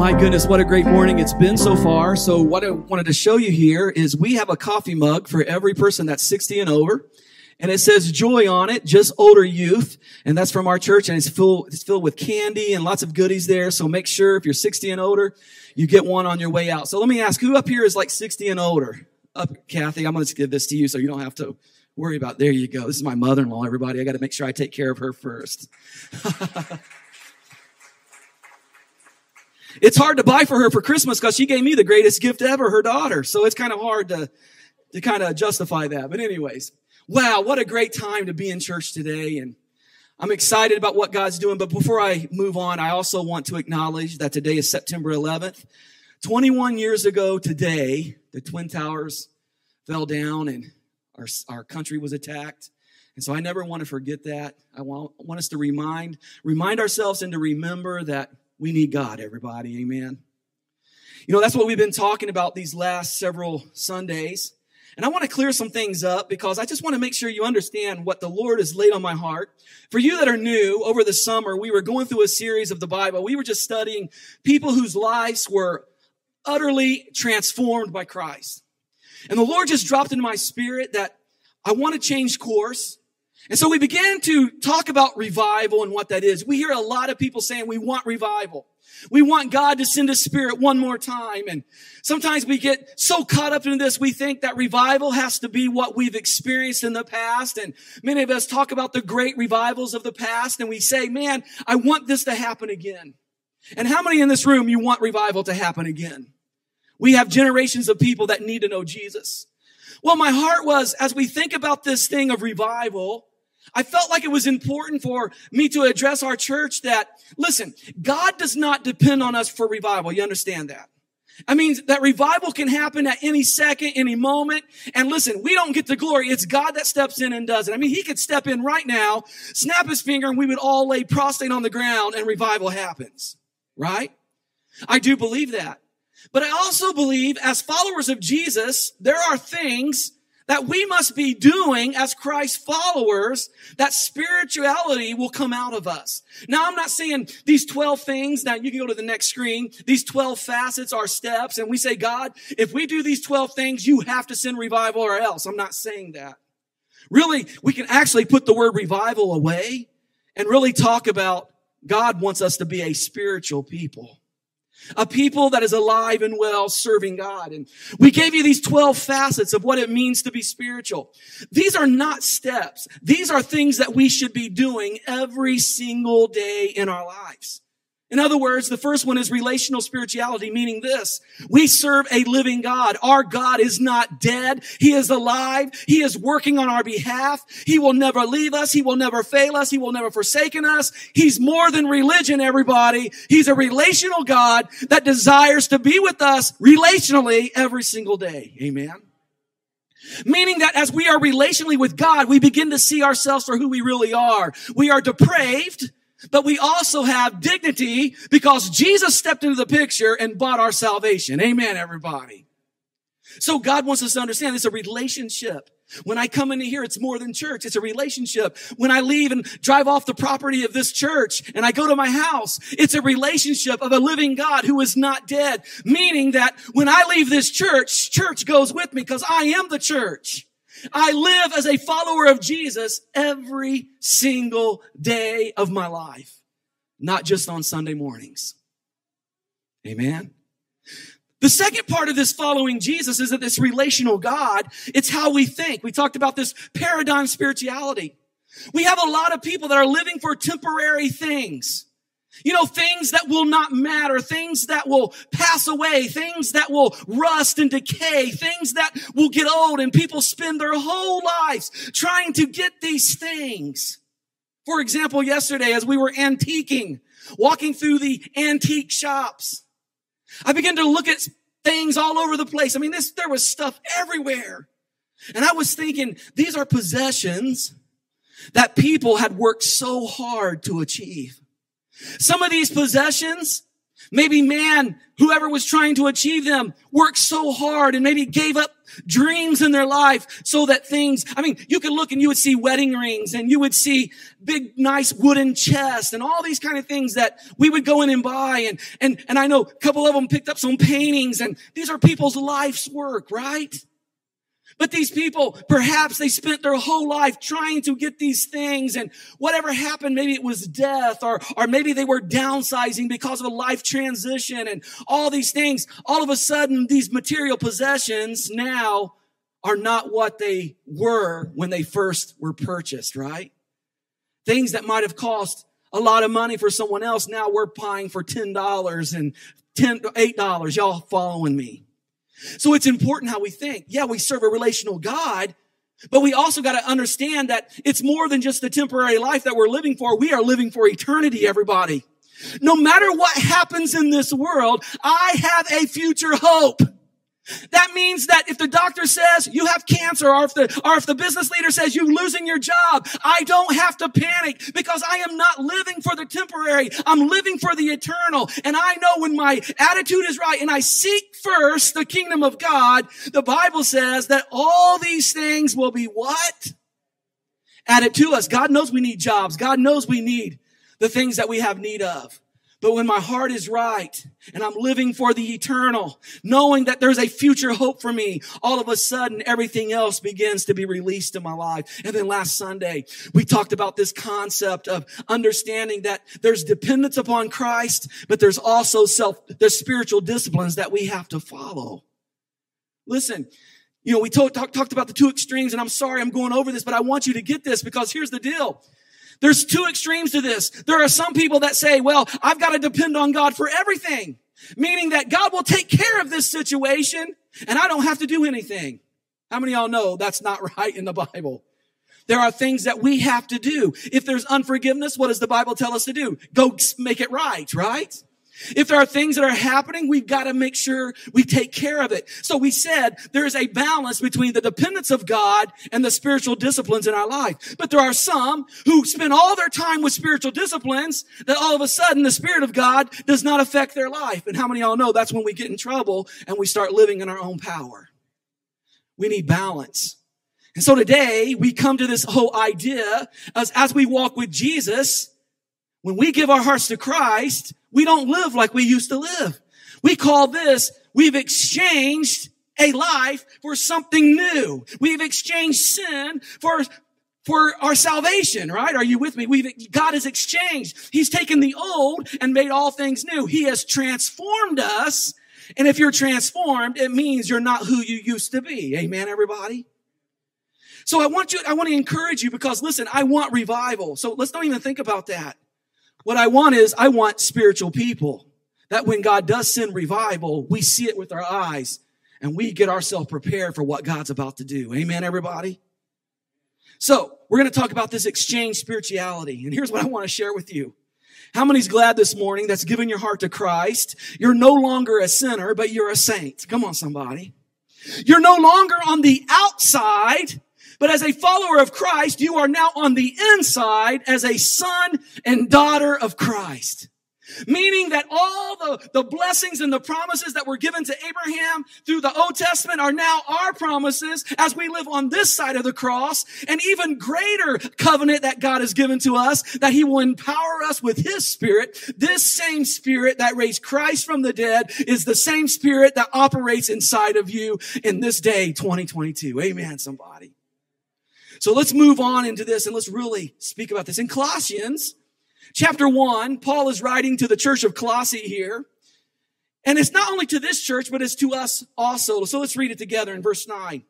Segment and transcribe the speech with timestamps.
[0.00, 2.16] My goodness, what a great morning it's been so far.
[2.16, 5.42] So what I wanted to show you here is we have a coffee mug for
[5.42, 7.06] every person that's 60 and over.
[7.58, 9.98] And it says joy on it, just older youth.
[10.24, 13.12] And that's from our church and it's full, it's filled with candy and lots of
[13.12, 13.70] goodies there.
[13.70, 15.34] So make sure if you're 60 and older,
[15.74, 16.88] you get one on your way out.
[16.88, 19.06] So let me ask, who up here is like 60 and older?
[19.36, 21.58] Up, Kathy, I'm going to give this to you so you don't have to
[21.94, 22.86] worry about, there you go.
[22.86, 24.00] This is my mother-in-law, everybody.
[24.00, 25.68] I got to make sure I take care of her first.
[29.80, 32.42] It's hard to buy for her for Christmas because she gave me the greatest gift
[32.42, 33.24] ever, her daughter.
[33.24, 34.30] So it's kind of hard to,
[34.92, 36.10] to kind of justify that.
[36.10, 36.72] But anyways,
[37.08, 39.38] wow, what a great time to be in church today.
[39.38, 39.56] And
[40.18, 41.56] I'm excited about what God's doing.
[41.56, 45.64] But before I move on, I also want to acknowledge that today is September 11th.
[46.22, 49.28] 21 years ago today, the Twin Towers
[49.86, 50.72] fell down and
[51.16, 52.70] our, our country was attacked.
[53.16, 54.56] And so I never want to forget that.
[54.76, 58.30] I want, want us to remind, remind ourselves and to remember that
[58.60, 59.80] we need God, everybody.
[59.80, 60.18] Amen.
[61.26, 64.52] You know, that's what we've been talking about these last several Sundays.
[64.96, 67.30] And I want to clear some things up because I just want to make sure
[67.30, 69.50] you understand what the Lord has laid on my heart.
[69.90, 72.80] For you that are new, over the summer, we were going through a series of
[72.80, 73.24] the Bible.
[73.24, 74.10] We were just studying
[74.44, 75.86] people whose lives were
[76.44, 78.62] utterly transformed by Christ.
[79.30, 81.16] And the Lord just dropped into my spirit that
[81.64, 82.98] I want to change course.
[83.48, 86.44] And so we began to talk about revival and what that is.
[86.46, 88.66] We hear a lot of people saying we want revival.
[89.10, 91.44] We want God to send His Spirit one more time.
[91.48, 91.64] And
[92.02, 95.68] sometimes we get so caught up in this, we think that revival has to be
[95.68, 97.56] what we've experienced in the past.
[97.56, 101.08] And many of us talk about the great revivals of the past and we say,
[101.08, 103.14] man, I want this to happen again.
[103.76, 106.32] And how many in this room you want revival to happen again?
[106.98, 109.46] We have generations of people that need to know Jesus.
[110.02, 113.26] Well, my heart was, as we think about this thing of revival,
[113.74, 118.38] I felt like it was important for me to address our church that, listen, God
[118.38, 120.12] does not depend on us for revival.
[120.12, 120.88] You understand that?
[121.48, 124.64] I mean, that revival can happen at any second, any moment.
[124.94, 126.28] And listen, we don't get the glory.
[126.28, 127.72] It's God that steps in and does it.
[127.72, 130.88] I mean, he could step in right now, snap his finger, and we would all
[130.88, 133.36] lay prostrate on the ground and revival happens.
[133.76, 134.12] Right?
[134.88, 135.80] I do believe that.
[136.32, 140.12] But I also believe as followers of Jesus, there are things
[140.50, 146.24] that we must be doing as Christ followers, that spirituality will come out of us.
[146.48, 148.42] Now, I'm not saying these 12 things.
[148.42, 149.70] Now, you can go to the next screen.
[149.86, 151.58] These 12 facets are steps.
[151.58, 155.02] And we say, God, if we do these 12 things, you have to send revival
[155.02, 155.46] or else.
[155.46, 156.34] I'm not saying that.
[157.12, 159.88] Really, we can actually put the word revival away
[160.34, 161.50] and really talk about
[161.86, 164.19] God wants us to be a spiritual people.
[164.96, 167.52] A people that is alive and well serving God.
[167.52, 167.68] And
[167.98, 171.12] we gave you these 12 facets of what it means to be spiritual.
[171.50, 172.88] These are not steps.
[173.02, 177.62] These are things that we should be doing every single day in our lives.
[178.10, 181.20] In other words, the first one is relational spirituality, meaning this.
[181.48, 182.96] We serve a living God.
[183.02, 184.64] Our God is not dead.
[184.80, 185.70] He is alive.
[185.86, 187.44] He is working on our behalf.
[187.64, 188.72] He will never leave us.
[188.72, 189.70] He will never fail us.
[189.70, 190.90] He will never forsaken us.
[191.14, 193.12] He's more than religion, everybody.
[193.28, 198.52] He's a relational God that desires to be with us relationally every single day.
[198.60, 198.94] Amen.
[200.24, 203.68] Meaning that as we are relationally with God, we begin to see ourselves for who
[203.68, 204.52] we really are.
[204.74, 205.92] We are depraved.
[206.30, 211.40] But we also have dignity because Jesus stepped into the picture and bought our salvation.
[211.40, 212.46] Amen, everybody.
[213.38, 215.70] So God wants us to understand it's a relationship.
[216.04, 217.64] When I come into here, it's more than church.
[217.64, 218.56] It's a relationship.
[218.76, 221.96] When I leave and drive off the property of this church and I go to
[221.96, 225.62] my house, it's a relationship of a living God who is not dead.
[225.84, 229.78] Meaning that when I leave this church, church goes with me because I am the
[229.78, 230.46] church.
[230.92, 236.40] I live as a follower of Jesus every single day of my life,
[236.98, 238.54] not just on Sunday mornings.
[239.86, 240.32] Amen.
[241.40, 245.46] The second part of this following Jesus is that this relational God, it's how we
[245.46, 245.82] think.
[245.82, 248.16] We talked about this paradigm spirituality.
[248.74, 251.86] We have a lot of people that are living for temporary things.
[252.44, 256.96] You know, things that will not matter, things that will pass away, things that will
[257.06, 262.32] rust and decay, things that will get old and people spend their whole lives trying
[262.34, 263.98] to get these things.
[264.64, 267.00] For example, yesterday as we were antiquing,
[267.36, 269.64] walking through the antique shops,
[270.44, 271.26] I began to look at
[271.64, 272.76] things all over the place.
[272.76, 274.68] I mean, this, there was stuff everywhere.
[275.34, 277.74] And I was thinking, these are possessions
[278.54, 281.39] that people had worked so hard to achieve.
[282.18, 283.62] Some of these possessions
[284.12, 288.72] Maybe man, whoever was trying to achieve them, worked so hard and maybe gave up
[289.06, 292.36] dreams in their life so that things, I mean, you could look and you would
[292.36, 294.10] see wedding rings and you would see
[294.42, 298.10] big, nice wooden chests and all these kind of things that we would go in
[298.10, 298.60] and buy.
[298.60, 301.88] And, and, and I know a couple of them picked up some paintings and these
[301.88, 303.74] are people's life's work, right?
[304.78, 309.10] But these people, perhaps they spent their whole life trying to get these things and
[309.38, 313.54] whatever happened, maybe it was death or, or maybe they were downsizing because of a
[313.54, 315.86] life transition and all these things.
[316.06, 319.14] All of a sudden, these material possessions now
[319.62, 323.52] are not what they were when they first were purchased, right?
[324.46, 327.28] Things that might have cost a lot of money for someone else.
[327.28, 329.34] Now we're buying for $10 and
[329.76, 330.76] $10, $8.
[330.76, 331.84] Y'all following me?
[332.58, 333.86] So it's important how we think.
[333.88, 335.54] Yeah, we serve a relational God,
[336.10, 339.56] but we also got to understand that it's more than just the temporary life that
[339.56, 340.18] we're living for.
[340.18, 342.04] We are living for eternity, everybody.
[342.62, 346.80] No matter what happens in this world, I have a future hope.
[347.70, 351.06] That means that if the doctor says you have cancer or if the, or if
[351.06, 355.18] the business leader says you're losing your job, I don't have to panic because I
[355.18, 356.90] am not living for the temporary.
[357.06, 358.48] I'm living for the eternal.
[358.64, 362.58] And I know when my attitude is right and I seek first the kingdom of
[362.58, 366.72] God, the Bible says that all these things will be what?
[367.86, 368.48] Added to us.
[368.48, 369.56] God knows we need jobs.
[369.56, 370.58] God knows we need
[370.98, 372.40] the things that we have need of.
[372.80, 377.18] But when my heart is right and I'm living for the eternal, knowing that there's
[377.18, 381.36] a future hope for me, all of a sudden everything else begins to be released
[381.36, 382.00] in my life.
[382.04, 383.04] And then last Sunday,
[383.34, 389.04] we talked about this concept of understanding that there's dependence upon Christ, but there's also
[389.04, 392.04] self, there's spiritual disciplines that we have to follow.
[393.06, 393.46] Listen,
[394.04, 396.54] you know, we talk, talk, talked about the two extremes and I'm sorry I'm going
[396.54, 398.82] over this, but I want you to get this because here's the deal.
[399.40, 400.70] There's two extremes to this.
[400.70, 404.36] There are some people that say, well, I've got to depend on God for everything,
[404.76, 407.34] meaning that God will take care of this situation
[407.66, 409.00] and I don't have to do anything.
[409.50, 411.64] How many y'all know that's not right in the Bible?
[412.26, 413.92] There are things that we have to do.
[414.12, 416.38] If there's unforgiveness, what does the Bible tell us to do?
[416.54, 418.14] Go make it right, right?
[418.76, 422.02] If there are things that are happening, we've got to make sure we take care
[422.02, 422.28] of it.
[422.42, 426.56] So we said there is a balance between the dependence of God and the spiritual
[426.56, 427.76] disciplines in our life.
[427.78, 431.80] But there are some who spend all their time with spiritual disciplines that all of
[431.80, 434.46] a sudden the Spirit of God does not affect their life.
[434.46, 436.92] And how many of y'all know that's when we get in trouble and we start
[436.92, 438.08] living in our own power?
[439.16, 440.16] We need balance.
[440.74, 445.30] And so today we come to this whole idea as, as we walk with Jesus,
[446.02, 449.60] when we give our hearts to Christ, we don't live like we used to live.
[450.02, 454.84] We call this, we've exchanged a life for something new.
[455.00, 456.82] We've exchanged sin for
[457.44, 458.94] for our salvation, right?
[458.94, 459.46] Are you with me?
[459.46, 460.96] We've, God has exchanged.
[461.10, 463.46] He's taken the old and made all things new.
[463.46, 465.32] He has transformed us.
[465.76, 468.94] And if you're transformed, it means you're not who you used to be.
[468.96, 469.86] Amen, everybody?
[471.06, 474.16] So I want you, I want to encourage you because listen, I want revival.
[474.16, 475.56] So let's don't even think about that.
[476.24, 478.46] What I want is, I want spiritual people
[478.90, 482.00] that when God does send revival, we see it with our eyes
[482.40, 484.92] and we get ourselves prepared for what God's about to do.
[484.94, 485.80] Amen, everybody?
[486.98, 489.64] So we're going to talk about this exchange spirituality.
[489.64, 490.94] And here's what I want to share with you.
[491.54, 494.16] How many's glad this morning that's given your heart to Christ?
[494.38, 496.68] You're no longer a sinner, but you're a saint.
[496.68, 497.54] Come on, somebody.
[498.24, 500.60] You're no longer on the outside,
[501.00, 505.18] but as a follower of Christ, you are now on the inside as a son
[505.44, 507.08] and daughter of Christ.
[507.66, 512.20] Meaning that all the, the blessings and the promises that were given to Abraham through
[512.20, 515.92] the Old Testament are now our promises as we live on this side of the
[515.92, 516.44] cross.
[516.68, 521.02] An even greater covenant that God has given to us that he will empower us
[521.02, 521.98] with his spirit.
[522.16, 526.88] This same spirit that raised Christ from the dead is the same spirit that operates
[526.88, 529.60] inside of you in this day, 2022.
[529.60, 530.52] Amen, somebody.
[531.60, 534.18] So let's move on into this and let's really speak about this.
[534.18, 535.14] In Colossians
[535.74, 538.86] chapter one, Paul is writing to the church of Colossae here.
[539.84, 542.46] And it's not only to this church, but it's to us also.
[542.46, 544.04] So let's read it together in verse nine.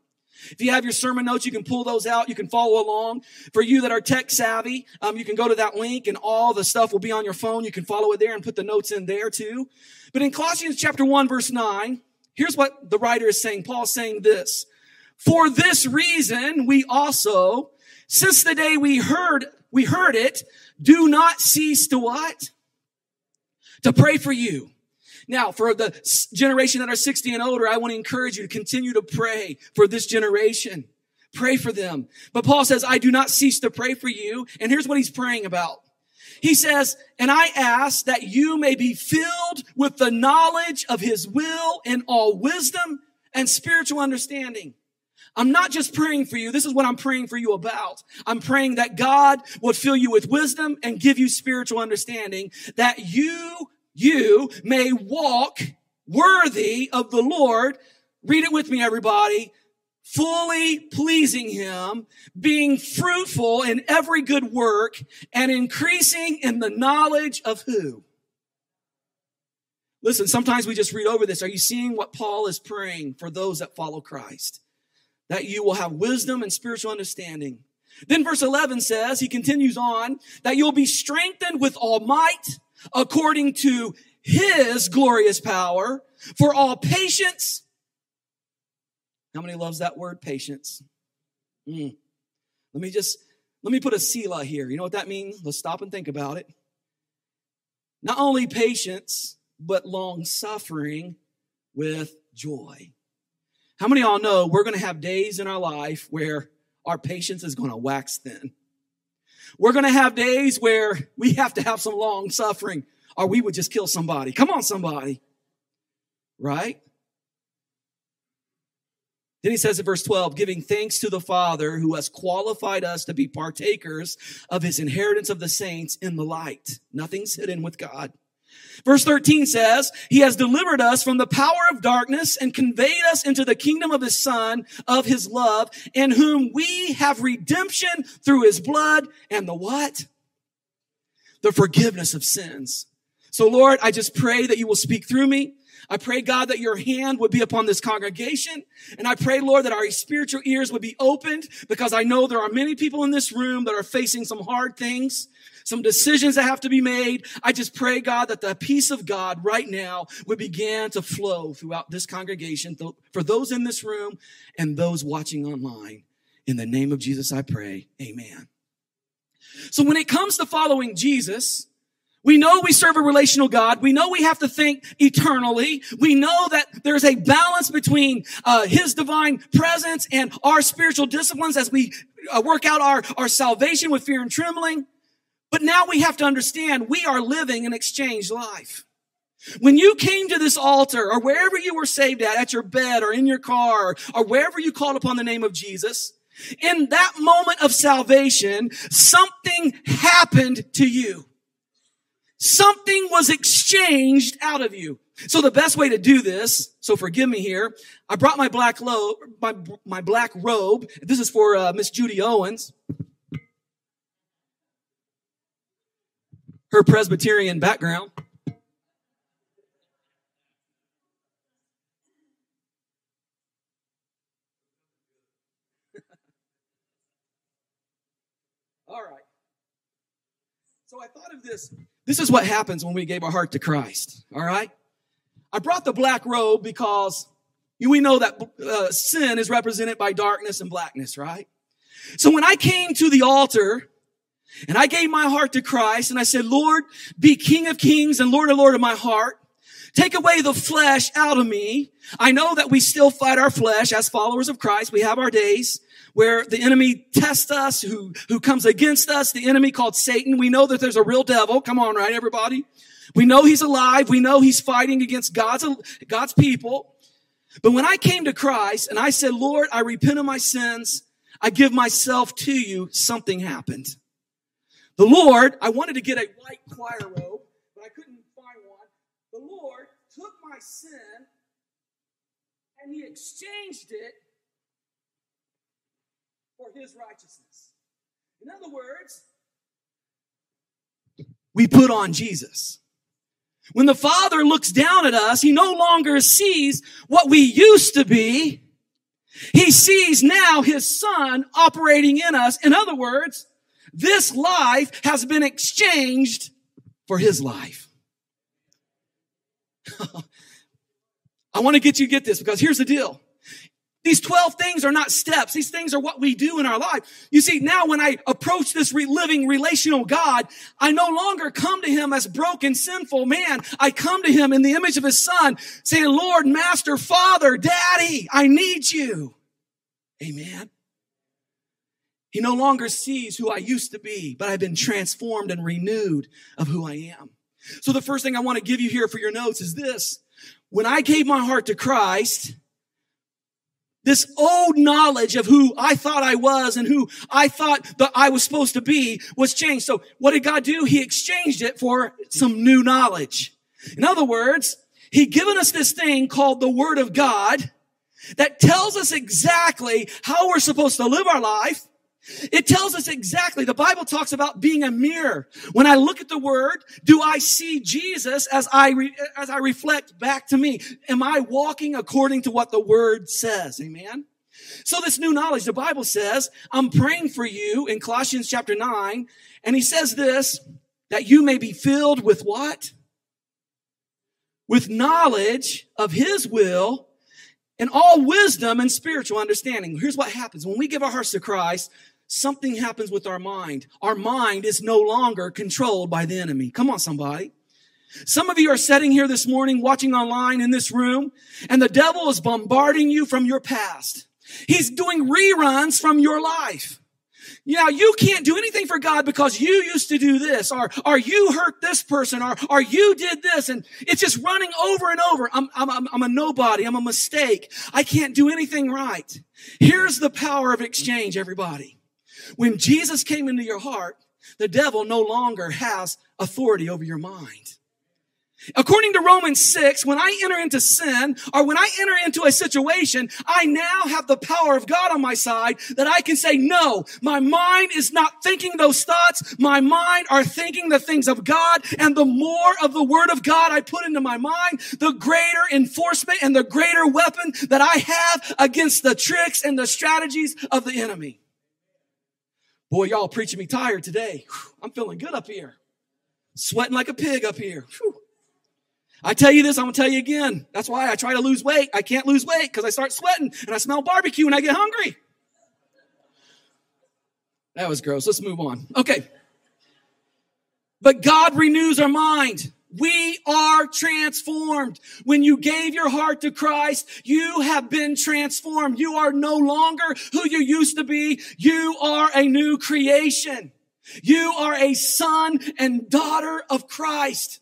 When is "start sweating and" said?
462.91-463.75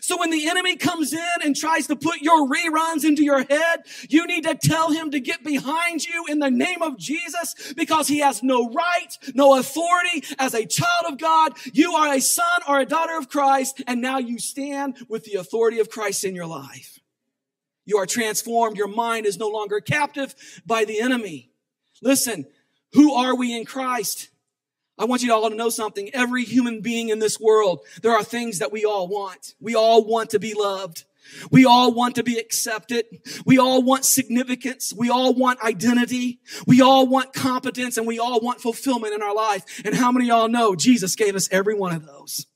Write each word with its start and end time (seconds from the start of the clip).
So 0.00 0.18
when 0.18 0.30
the 0.30 0.48
enemy 0.48 0.76
comes 0.76 1.12
in 1.12 1.42
and 1.42 1.54
tries 1.54 1.86
to 1.88 1.96
put 1.96 2.20
your 2.20 2.48
reruns 2.48 3.04
into 3.04 3.22
your 3.22 3.44
head, 3.44 3.82
you 4.08 4.26
need 4.26 4.44
to 4.44 4.54
tell 4.54 4.90
him 4.90 5.10
to 5.10 5.20
get 5.20 5.44
behind 5.44 6.04
you 6.06 6.24
in 6.28 6.38
the 6.38 6.50
name 6.50 6.82
of 6.82 6.98
Jesus 6.98 7.72
because 7.76 8.08
he 8.08 8.20
has 8.20 8.42
no 8.42 8.70
right, 8.70 9.18
no 9.34 9.58
authority 9.58 10.24
as 10.38 10.54
a 10.54 10.66
child 10.66 11.06
of 11.08 11.18
God. 11.18 11.54
You 11.72 11.92
are 11.92 12.14
a 12.14 12.20
son 12.20 12.60
or 12.68 12.80
a 12.80 12.86
daughter 12.86 13.16
of 13.18 13.28
Christ 13.28 13.82
and 13.86 14.00
now 14.00 14.18
you 14.18 14.38
stand 14.38 14.96
with 15.08 15.24
the 15.24 15.34
authority 15.34 15.78
of 15.80 15.90
Christ 15.90 16.24
in 16.24 16.34
your 16.34 16.46
life. 16.46 16.98
You 17.84 17.98
are 17.98 18.06
transformed. 18.06 18.76
Your 18.76 18.88
mind 18.88 19.26
is 19.26 19.38
no 19.38 19.48
longer 19.48 19.80
captive 19.80 20.34
by 20.64 20.84
the 20.84 21.00
enemy. 21.00 21.50
Listen, 22.02 22.46
who 22.92 23.14
are 23.14 23.36
we 23.36 23.56
in 23.56 23.64
Christ? 23.64 24.29
I 25.00 25.04
want 25.06 25.22
you 25.22 25.32
all 25.32 25.48
to 25.48 25.56
know 25.56 25.70
something. 25.70 26.10
Every 26.12 26.44
human 26.44 26.82
being 26.82 27.08
in 27.08 27.20
this 27.20 27.40
world, 27.40 27.80
there 28.02 28.12
are 28.12 28.22
things 28.22 28.58
that 28.58 28.70
we 28.70 28.84
all 28.84 29.08
want. 29.08 29.54
We 29.58 29.74
all 29.74 30.04
want 30.04 30.28
to 30.30 30.38
be 30.38 30.52
loved. 30.52 31.04
We 31.50 31.64
all 31.64 31.94
want 31.94 32.16
to 32.16 32.22
be 32.22 32.38
accepted. 32.38 33.06
We 33.46 33.56
all 33.56 33.82
want 33.82 34.04
significance. 34.04 34.92
We 34.92 35.08
all 35.08 35.32
want 35.32 35.62
identity. 35.62 36.40
We 36.66 36.82
all 36.82 37.06
want 37.06 37.32
competence 37.32 37.96
and 37.96 38.06
we 38.06 38.18
all 38.18 38.40
want 38.40 38.60
fulfillment 38.60 39.14
in 39.14 39.22
our 39.22 39.34
life. 39.34 39.80
And 39.86 39.94
how 39.94 40.12
many 40.12 40.26
y'all 40.26 40.48
know 40.48 40.76
Jesus 40.76 41.16
gave 41.16 41.34
us 41.34 41.48
every 41.50 41.74
one 41.74 41.94
of 41.94 42.04
those? 42.04 42.46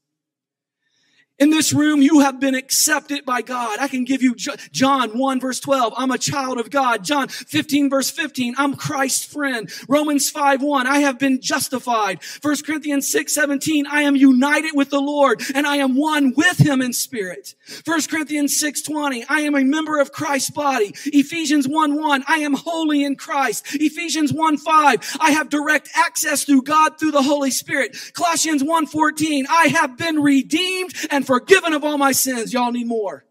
In 1.36 1.50
this 1.50 1.72
room, 1.72 2.00
you 2.00 2.20
have 2.20 2.38
been 2.38 2.54
accepted 2.54 3.24
by 3.24 3.42
God. 3.42 3.80
I 3.80 3.88
can 3.88 4.04
give 4.04 4.22
you 4.22 4.36
John 4.36 5.18
1 5.18 5.40
verse 5.40 5.58
12. 5.58 5.92
I'm 5.96 6.12
a 6.12 6.18
child 6.18 6.58
of 6.58 6.70
God. 6.70 7.02
John 7.02 7.26
15 7.26 7.90
verse 7.90 8.08
15. 8.08 8.54
I'm 8.56 8.76
Christ's 8.76 9.24
friend. 9.24 9.68
Romans 9.88 10.30
5 10.30 10.62
1. 10.62 10.86
I 10.86 10.98
have 10.98 11.18
been 11.18 11.40
justified. 11.40 12.20
1 12.40 12.56
Corinthians 12.64 13.10
6 13.10 13.34
17. 13.34 13.84
I 13.84 14.02
am 14.02 14.14
united 14.14 14.74
with 14.74 14.90
the 14.90 15.00
Lord 15.00 15.42
and 15.56 15.66
I 15.66 15.78
am 15.78 15.96
one 15.96 16.34
with 16.36 16.58
him 16.58 16.80
in 16.80 16.92
spirit. 16.92 17.56
1 17.84 18.02
Corinthians 18.02 18.56
6 18.56 18.82
20. 18.82 19.24
I 19.28 19.40
am 19.40 19.56
a 19.56 19.64
member 19.64 19.98
of 19.98 20.12
Christ's 20.12 20.50
body. 20.50 20.94
Ephesians 21.06 21.66
1 21.66 22.00
1. 22.00 22.24
I 22.28 22.38
am 22.38 22.54
holy 22.54 23.02
in 23.02 23.16
Christ. 23.16 23.66
Ephesians 23.74 24.32
1 24.32 24.56
5. 24.56 25.16
I 25.18 25.32
have 25.32 25.48
direct 25.48 25.88
access 25.96 26.44
through 26.44 26.62
God 26.62 27.00
through 27.00 27.10
the 27.10 27.22
Holy 27.22 27.50
Spirit. 27.50 27.96
Colossians 28.12 28.62
1 28.62 28.86
14. 28.86 29.46
I 29.50 29.66
have 29.66 29.98
been 29.98 30.22
redeemed 30.22 30.94
and 31.10 31.23
forgiven 31.24 31.72
of 31.72 31.84
all 31.84 31.98
my 31.98 32.12
sins. 32.12 32.52
Y'all 32.52 32.72
need 32.72 32.86
more. 32.86 33.24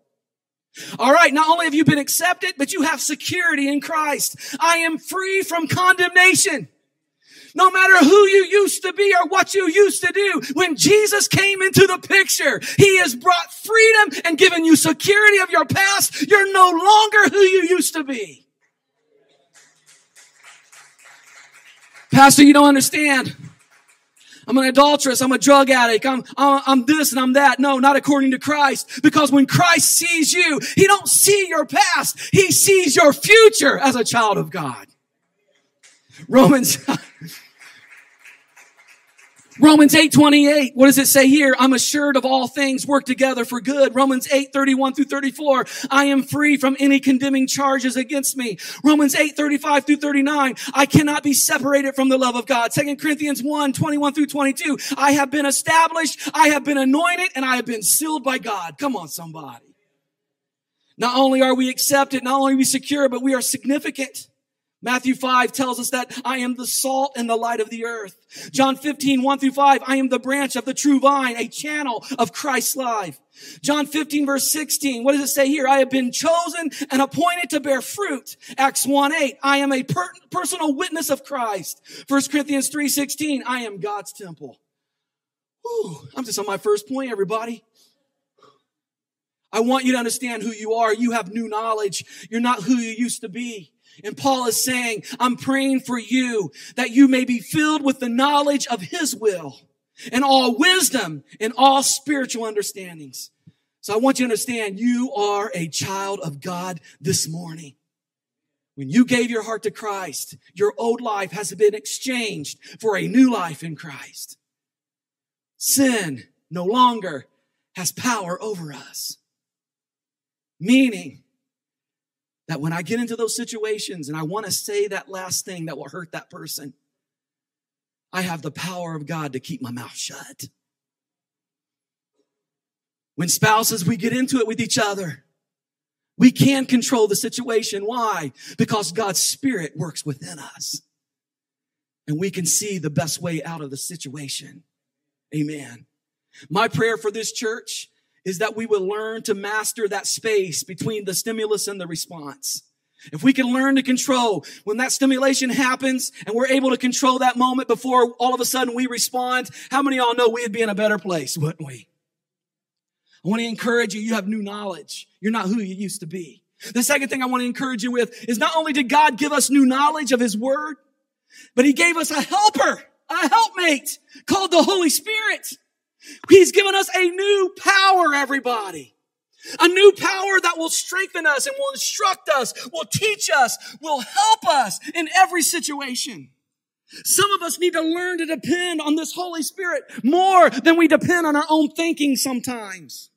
All 0.98 1.14
right. 1.14 1.34
Not 1.34 1.50
only 1.50 1.66
have 1.66 1.74
you 1.74 1.86
been 1.86 2.00
accepted, 2.00 2.54
but 2.58 2.74
you 2.74 2.82
have 2.82 3.00
security 3.00 3.68
in 3.68 3.80
Christ. 3.80 4.36
I 4.60 4.78
am 4.78 4.98
free 4.98 5.44
from 5.44 5.68
condemnation. 5.68 6.68
No 7.56 7.70
matter 7.70 7.98
who 8.00 8.28
you 8.28 8.46
used 8.46 8.82
to 8.82 8.94
be 8.94 9.14
or 9.14 9.28
what 9.28 9.54
you 9.54 9.70
used 9.70 10.04
to 10.04 10.12
do, 10.12 10.42
when 10.54 10.76
Jesus 10.76 11.28
came 11.28 11.62
into 11.62 11.86
the 11.86 12.00
picture, 12.00 12.60
He 12.78 12.98
has 13.00 13.16
brought 13.16 13.54
freedom 13.54 14.22
and 14.26 14.38
given 14.38 14.66
you 14.66 14.76
security 14.76 15.38
of 15.38 15.52
your 15.52 15.66
past. 15.66 16.28
You're 16.28 16.52
no 16.52 16.70
longer 16.70 17.30
who 17.30 17.42
you 17.42 17.68
used 17.70 17.94
to 17.94 18.04
be. 18.04 18.48
Pastor, 22.12 22.44
you 22.44 22.54
don't 22.54 22.68
understand. 22.68 23.36
I'm 24.48 24.58
an 24.58 24.66
adulteress. 24.66 25.22
I'm 25.22 25.32
a 25.32 25.38
drug 25.38 25.70
addict. 25.70 26.06
I'm, 26.06 26.24
I'm 26.38 26.86
this 26.86 27.12
and 27.12 27.20
I'm 27.20 27.34
that. 27.34 27.60
No, 27.60 27.80
not 27.80 27.96
according 27.96 28.32
to 28.32 28.40
Christ. 28.40 29.02
Because 29.02 29.32
when 29.32 29.46
Christ 29.46 29.90
sees 29.90 30.34
you, 30.34 30.60
He 30.76 30.86
don't 30.86 31.08
see 31.08 31.48
your 31.48 31.66
past. 31.66 32.20
He 32.32 32.52
sees 32.52 32.96
your 32.96 33.14
future 33.14 33.78
as 33.80 33.96
a 33.96 34.04
child 34.04 34.38
of 34.38 34.50
God. 34.50 34.88
Romans, 36.28 36.78
Romans 39.64 39.96
8, 39.96 40.12
28. 40.12 40.74
What 40.76 40.88
does 40.88 40.98
it 40.98 41.08
say 41.08 41.30
here? 41.30 41.56
I'm 41.58 41.72
assured 41.72 42.18
of 42.18 42.26
all 42.26 42.50
things 42.50 42.86
work 42.86 43.06
together 43.06 43.46
for 43.46 43.62
good. 43.62 43.96
Romans 43.96 44.28
8, 44.30 44.52
31 44.52 44.94
through 44.94 45.06
34. 45.06 45.66
I 45.90 46.04
am 46.04 46.22
free 46.22 46.58
from 46.58 46.76
any 46.82 47.00
condemning 47.00 47.48
charges 47.48 47.96
against 47.96 48.36
me. 48.36 48.58
Romans 48.84 49.16
8, 49.16 49.38
35 49.38 49.86
through 49.86 49.96
39. 49.96 50.56
I 50.74 50.86
cannot 50.86 51.24
be 51.24 51.32
separated 51.32 51.96
from 51.96 52.10
the 52.10 52.18
love 52.18 52.36
of 52.36 52.46
God. 52.46 52.72
2 52.74 52.98
Corinthians 52.98 53.42
1, 53.42 53.72
21 53.72 54.14
through 54.14 54.26
22. 54.26 54.78
I 54.98 55.14
have 55.14 55.32
been 55.32 55.46
established. 55.46 56.30
I 56.34 56.50
have 56.50 56.66
been 56.66 56.78
anointed 56.78 57.30
and 57.34 57.46
I 57.46 57.56
have 57.56 57.66
been 57.66 57.84
sealed 57.84 58.26
by 58.26 58.40
God. 58.40 58.78
Come 58.78 58.98
on, 58.98 59.08
somebody. 59.08 59.64
Not 60.98 61.16
only 61.16 61.42
are 61.42 61.56
we 61.56 61.70
accepted, 61.70 62.22
not 62.22 62.38
only 62.38 62.56
we 62.56 62.66
secure, 62.66 63.08
but 63.08 63.24
we 63.24 63.34
are 63.34 63.42
significant. 63.42 64.28
Matthew 64.84 65.16
5 65.16 65.54
tells 65.54 65.80
us 65.80 65.90
that 65.92 66.20
I 66.26 66.40
am 66.40 66.56
the 66.56 66.68
salt 66.68 67.14
and 67.16 67.30
the 67.30 67.38
light 67.38 67.62
of 67.62 67.70
the 67.70 67.86
earth. 67.86 68.18
John 68.52 68.76
15, 68.76 69.24
1 69.24 69.40
through 69.40 69.54
5, 69.54 69.82
I 69.88 69.96
am 69.96 70.10
the 70.10 70.20
branch 70.20 70.58
of 70.58 70.66
the 70.66 70.74
true 70.74 71.00
vine, 71.00 71.38
a 71.38 71.48
channel 71.48 72.06
of 72.20 72.34
Christ's 72.34 72.76
life. 72.76 73.20
John 73.62 73.88
15 73.88 74.26
verse 74.26 74.52
16, 74.52 75.04
what 75.04 75.14
does 75.14 75.22
it 75.22 75.34
say 75.34 75.48
here? 75.48 75.68
I 75.68 75.80
have 75.80 75.90
been 75.90 76.12
chosen 76.12 76.70
and 76.92 77.02
appointed 77.02 77.50
to 77.52 77.62
bear 77.62 77.82
fruit. 77.82 78.36
Acts 78.58 78.86
1, 78.86 79.14
8, 79.14 79.38
I 79.42 79.58
am 79.58 79.72
a 79.72 79.84
per- 79.84 80.12
personal 80.30 80.76
witness 80.76 81.10
of 81.10 81.24
Christ. 81.24 81.82
1 82.10 82.22
Corinthians 82.30 82.68
3, 82.68 82.90
16, 82.90 83.44
I 83.48 83.62
am 83.62 83.80
God's 83.80 84.12
temple. 84.12 84.60
Whew, 85.64 86.10
I'm 86.16 86.26
just 86.26 86.38
on 86.38 86.46
my 86.46 86.58
first 86.58 86.90
point, 86.90 87.10
everybody. 87.10 87.64
I 89.54 89.60
want 89.60 89.86
you 89.86 89.92
to 89.94 90.00
understand 90.00 90.42
who 90.42 90.52
you 90.52 90.74
are. 90.74 90.94
You 90.94 91.12
have 91.12 91.32
new 91.32 91.48
knowledge. 91.48 92.28
You're 92.30 92.42
not 92.42 92.64
who 92.64 92.76
you 92.76 92.90
used 92.90 93.22
to 93.22 93.30
be. 93.30 93.72
And 94.04 94.18
Paul 94.18 94.48
is 94.48 94.64
saying, 94.64 95.04
I'm 95.20 95.36
praying 95.36 95.82
for 95.82 96.00
you 96.00 96.52
that 96.76 96.92
you 96.92 97.08
may 97.08 97.26
be 97.26 97.40
filled 97.40 97.84
with 97.84 98.00
the 98.00 98.10
knowledge 98.10 98.68
of 98.68 98.82
his 98.82 99.16
will 99.16 99.60
and 100.12 100.24
all 100.24 100.58
wisdom 100.58 101.24
and 101.40 101.54
all 101.58 101.84
spiritual 101.84 102.46
understandings. 102.46 103.32
So 103.82 103.94
I 103.94 103.98
want 103.98 104.20
you 104.20 104.26
to 104.26 104.32
understand 104.32 104.80
you 104.80 105.12
are 105.14 105.52
a 105.54 105.68
child 105.68 106.22
of 106.22 106.42
God 106.42 106.80
this 107.02 107.28
morning. 107.28 107.76
When 108.76 108.90
you 108.90 109.06
gave 109.06 109.30
your 109.30 109.44
heart 109.44 109.64
to 109.64 109.72
Christ, 109.72 110.36
your 110.54 110.74
old 110.78 111.00
life 111.00 111.32
has 111.32 111.54
been 111.54 111.76
exchanged 111.76 112.60
for 112.80 112.98
a 112.98 113.08
new 113.08 113.32
life 113.32 113.64
in 113.64 113.76
Christ. 113.76 114.38
Sin 115.58 116.24
no 116.50 116.66
longer 116.66 117.26
has 117.76 117.92
power 117.92 118.42
over 118.42 118.74
us. 118.74 119.18
Meaning, 120.60 121.23
that 122.48 122.60
when 122.60 122.74
I 122.74 122.82
get 122.82 123.00
into 123.00 123.16
those 123.16 123.36
situations 123.36 124.10
and 124.10 124.18
I 124.18 124.24
want 124.24 124.46
to 124.46 124.52
say 124.52 124.88
that 124.88 125.10
last 125.10 125.46
thing 125.46 125.66
that 125.66 125.78
will 125.78 125.90
hurt 125.90 126.12
that 126.12 126.30
person, 126.30 126.74
I 128.12 128.22
have 128.22 128.42
the 128.42 128.52
power 128.52 128.96
of 128.96 129.06
God 129.06 129.34
to 129.34 129.40
keep 129.40 129.62
my 129.62 129.72
mouth 129.72 129.96
shut. 129.96 130.46
When 133.16 133.30
spouses, 133.30 133.86
we 133.86 133.98
get 133.98 134.14
into 134.14 134.38
it 134.38 134.48
with 134.48 134.60
each 134.60 134.78
other, 134.78 135.24
we 136.18 136.32
can 136.32 136.66
control 136.66 137.08
the 137.08 137.16
situation. 137.16 137.86
Why? 137.86 138.34
Because 138.58 138.92
God's 138.92 139.22
Spirit 139.22 139.74
works 139.76 140.06
within 140.06 140.40
us. 140.40 140.82
And 142.08 142.20
we 142.20 142.30
can 142.30 142.46
see 142.46 142.78
the 142.78 142.90
best 142.90 143.22
way 143.22 143.42
out 143.44 143.62
of 143.62 143.72
the 143.72 143.78
situation. 143.78 144.64
Amen. 145.34 145.86
My 146.50 146.68
prayer 146.68 146.98
for 146.98 147.12
this 147.12 147.32
church 147.32 147.90
is 148.26 148.40
that 148.40 148.56
we 148.56 148.66
will 148.66 148.88
learn 148.88 149.22
to 149.24 149.34
master 149.34 149.88
that 149.88 150.08
space 150.08 150.64
between 150.64 151.06
the 151.06 151.14
stimulus 151.14 151.68
and 151.68 151.80
the 151.80 151.88
response. 151.88 152.64
If 153.12 153.22
we 153.22 153.34
can 153.34 153.52
learn 153.52 153.76
to 153.76 153.84
control 153.84 154.46
when 154.64 154.78
that 154.78 154.94
stimulation 154.94 155.50
happens 155.50 156.12
and 156.26 156.36
we're 156.36 156.48
able 156.48 156.70
to 156.70 156.78
control 156.78 157.20
that 157.20 157.36
moment 157.36 157.68
before 157.68 158.12
all 158.14 158.34
of 158.34 158.40
a 158.40 158.46
sudden 158.46 158.76
we 158.76 158.88
respond, 158.88 159.50
how 159.70 159.82
many 159.82 159.98
of 159.98 160.06
y'all 160.06 160.16
know 160.16 160.30
we'd 160.30 160.52
be 160.52 160.62
in 160.62 160.70
a 160.70 160.76
better 160.76 160.98
place, 160.98 161.38
wouldn't 161.38 161.68
we? 161.68 161.88
I 163.26 163.30
want 163.30 163.42
to 163.42 163.48
encourage 163.48 163.94
you. 163.94 164.02
You 164.02 164.14
have 164.14 164.28
new 164.28 164.42
knowledge. 164.42 165.08
You're 165.20 165.32
not 165.32 165.48
who 165.48 165.60
you 165.60 165.76
used 165.76 166.02
to 166.02 166.08
be. 166.08 166.44
The 166.74 166.84
second 166.84 167.10
thing 167.10 167.22
I 167.22 167.26
want 167.26 167.42
to 167.42 167.46
encourage 167.46 167.84
you 167.84 167.92
with 167.92 168.30
is 168.30 168.38
not 168.38 168.56
only 168.56 168.72
did 168.72 168.88
God 168.88 169.18
give 169.18 169.34
us 169.34 169.50
new 169.50 169.66
knowledge 169.66 170.14
of 170.14 170.20
his 170.20 170.38
word, 170.38 170.78
but 171.56 171.66
he 171.66 171.74
gave 171.74 171.98
us 171.98 172.12
a 172.12 172.22
helper, 172.22 172.84
a 173.10 173.30
helpmate 173.30 174.00
called 174.26 174.52
the 174.52 174.64
Holy 174.64 174.90
Spirit. 174.90 175.58
He's 176.30 176.52
given 176.52 176.76
us 176.76 176.90
a 176.96 177.10
new 177.10 177.54
power, 177.58 178.14
everybody. 178.14 178.96
A 179.60 179.68
new 179.68 179.92
power 179.98 180.40
that 180.42 180.58
will 180.58 180.70
strengthen 180.70 181.26
us 181.26 181.48
and 181.48 181.56
will 181.60 181.72
instruct 181.74 182.30
us, 182.30 182.54
will 182.72 182.86
teach 182.86 183.30
us, 183.30 183.58
will 183.82 184.00
help 184.00 184.48
us 184.48 184.80
in 184.94 185.10
every 185.16 185.42
situation. 185.42 186.30
Some 187.04 187.32
of 187.32 187.42
us 187.42 187.60
need 187.60 187.74
to 187.74 187.82
learn 187.82 188.20
to 188.20 188.26
depend 188.26 188.80
on 188.80 188.96
this 188.96 189.14
Holy 189.14 189.42
Spirit 189.42 189.84
more 190.04 190.50
than 190.50 190.78
we 190.78 190.88
depend 190.88 191.26
on 191.26 191.36
our 191.36 191.46
own 191.50 191.70
thinking 191.70 192.16
sometimes. 192.16 193.10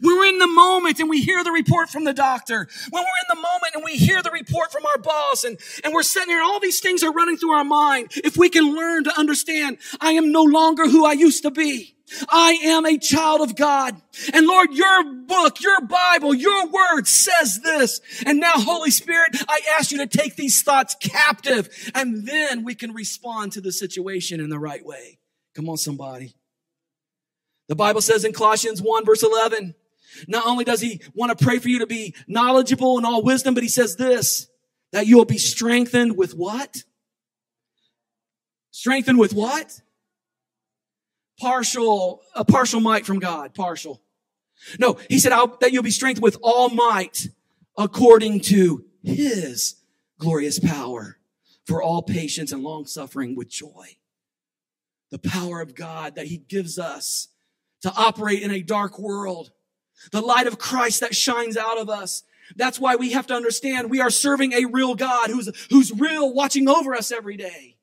When 0.00 0.16
we're 0.16 0.26
in 0.26 0.38
the 0.38 0.46
moment 0.46 1.00
and 1.00 1.10
we 1.10 1.20
hear 1.20 1.42
the 1.42 1.50
report 1.50 1.90
from 1.90 2.04
the 2.04 2.12
doctor, 2.12 2.68
when 2.90 3.02
we're 3.02 3.34
in 3.34 3.36
the 3.36 3.42
moment 3.42 3.74
and 3.74 3.84
we 3.84 3.96
hear 3.96 4.22
the 4.22 4.30
report 4.30 4.70
from 4.70 4.86
our 4.86 4.98
boss 4.98 5.42
and, 5.42 5.58
and 5.82 5.92
we're 5.92 6.04
sitting 6.04 6.30
here 6.30 6.40
all 6.40 6.60
these 6.60 6.78
things 6.78 7.02
are 7.02 7.12
running 7.12 7.36
through 7.36 7.52
our 7.52 7.64
mind, 7.64 8.12
if 8.22 8.36
we 8.36 8.48
can 8.48 8.74
learn 8.76 9.04
to 9.04 9.18
understand, 9.18 9.78
I 10.00 10.12
am 10.12 10.30
no 10.30 10.44
longer 10.44 10.88
who 10.88 11.04
I 11.04 11.12
used 11.12 11.42
to 11.42 11.50
be. 11.50 11.96
I 12.28 12.52
am 12.64 12.86
a 12.86 12.98
child 12.98 13.40
of 13.40 13.56
God. 13.56 14.00
And 14.32 14.46
Lord, 14.46 14.72
your 14.72 15.04
book, 15.04 15.60
your 15.60 15.80
Bible, 15.80 16.34
your 16.34 16.68
word 16.68 17.06
says 17.06 17.60
this. 17.60 18.00
And 18.26 18.40
now, 18.40 18.52
Holy 18.54 18.90
Spirit, 18.90 19.36
I 19.48 19.60
ask 19.78 19.90
you 19.90 19.98
to 19.98 20.06
take 20.06 20.36
these 20.36 20.62
thoughts 20.62 20.94
captive 21.00 21.68
and 21.94 22.26
then 22.26 22.64
we 22.64 22.74
can 22.74 22.92
respond 22.92 23.52
to 23.52 23.60
the 23.60 23.72
situation 23.72 24.40
in 24.40 24.50
the 24.50 24.58
right 24.58 24.84
way. 24.84 25.18
Come 25.54 25.68
on, 25.68 25.76
somebody. 25.76 26.34
The 27.68 27.76
Bible 27.76 28.00
says 28.00 28.24
in 28.24 28.32
Colossians 28.32 28.82
1 28.82 29.04
verse 29.04 29.22
11, 29.22 29.74
not 30.28 30.46
only 30.46 30.64
does 30.64 30.80
he 30.80 31.00
want 31.14 31.36
to 31.36 31.44
pray 31.44 31.58
for 31.58 31.68
you 31.68 31.78
to 31.78 31.86
be 31.86 32.14
knowledgeable 32.26 32.98
in 32.98 33.04
all 33.04 33.22
wisdom, 33.22 33.54
but 33.54 33.62
he 33.62 33.68
says 33.68 33.96
this, 33.96 34.48
that 34.92 35.06
you 35.06 35.16
will 35.16 35.24
be 35.24 35.38
strengthened 35.38 36.16
with 36.16 36.34
what? 36.34 36.82
Strengthened 38.70 39.18
with 39.18 39.32
what? 39.32 39.80
Partial, 41.42 42.22
a 42.36 42.44
partial 42.44 42.80
might 42.80 43.04
from 43.04 43.18
God, 43.18 43.52
partial. 43.52 44.00
No, 44.78 44.96
he 45.10 45.18
said 45.18 45.32
that 45.60 45.72
you'll 45.72 45.82
be 45.82 45.90
strengthened 45.90 46.22
with 46.22 46.38
all 46.40 46.68
might 46.70 47.26
according 47.76 48.40
to 48.42 48.84
his 49.02 49.74
glorious 50.18 50.60
power 50.60 51.18
for 51.66 51.82
all 51.82 52.00
patience 52.00 52.52
and 52.52 52.62
long 52.62 52.86
suffering 52.86 53.34
with 53.34 53.50
joy. 53.50 53.96
The 55.10 55.18
power 55.18 55.60
of 55.60 55.74
God 55.74 56.14
that 56.14 56.28
he 56.28 56.38
gives 56.38 56.78
us 56.78 57.28
to 57.82 57.92
operate 57.96 58.42
in 58.42 58.52
a 58.52 58.62
dark 58.62 58.98
world. 59.00 59.50
The 60.12 60.20
light 60.20 60.46
of 60.46 60.58
Christ 60.58 61.00
that 61.00 61.14
shines 61.14 61.56
out 61.56 61.78
of 61.78 61.90
us. 61.90 62.22
That's 62.54 62.78
why 62.78 62.94
we 62.94 63.12
have 63.12 63.26
to 63.26 63.34
understand 63.34 63.90
we 63.90 64.00
are 64.00 64.10
serving 64.10 64.52
a 64.52 64.66
real 64.66 64.94
God 64.94 65.28
who's, 65.28 65.50
who's 65.70 65.92
real 65.92 66.32
watching 66.32 66.68
over 66.68 66.94
us 66.94 67.10
every 67.10 67.36
day. 67.36 67.76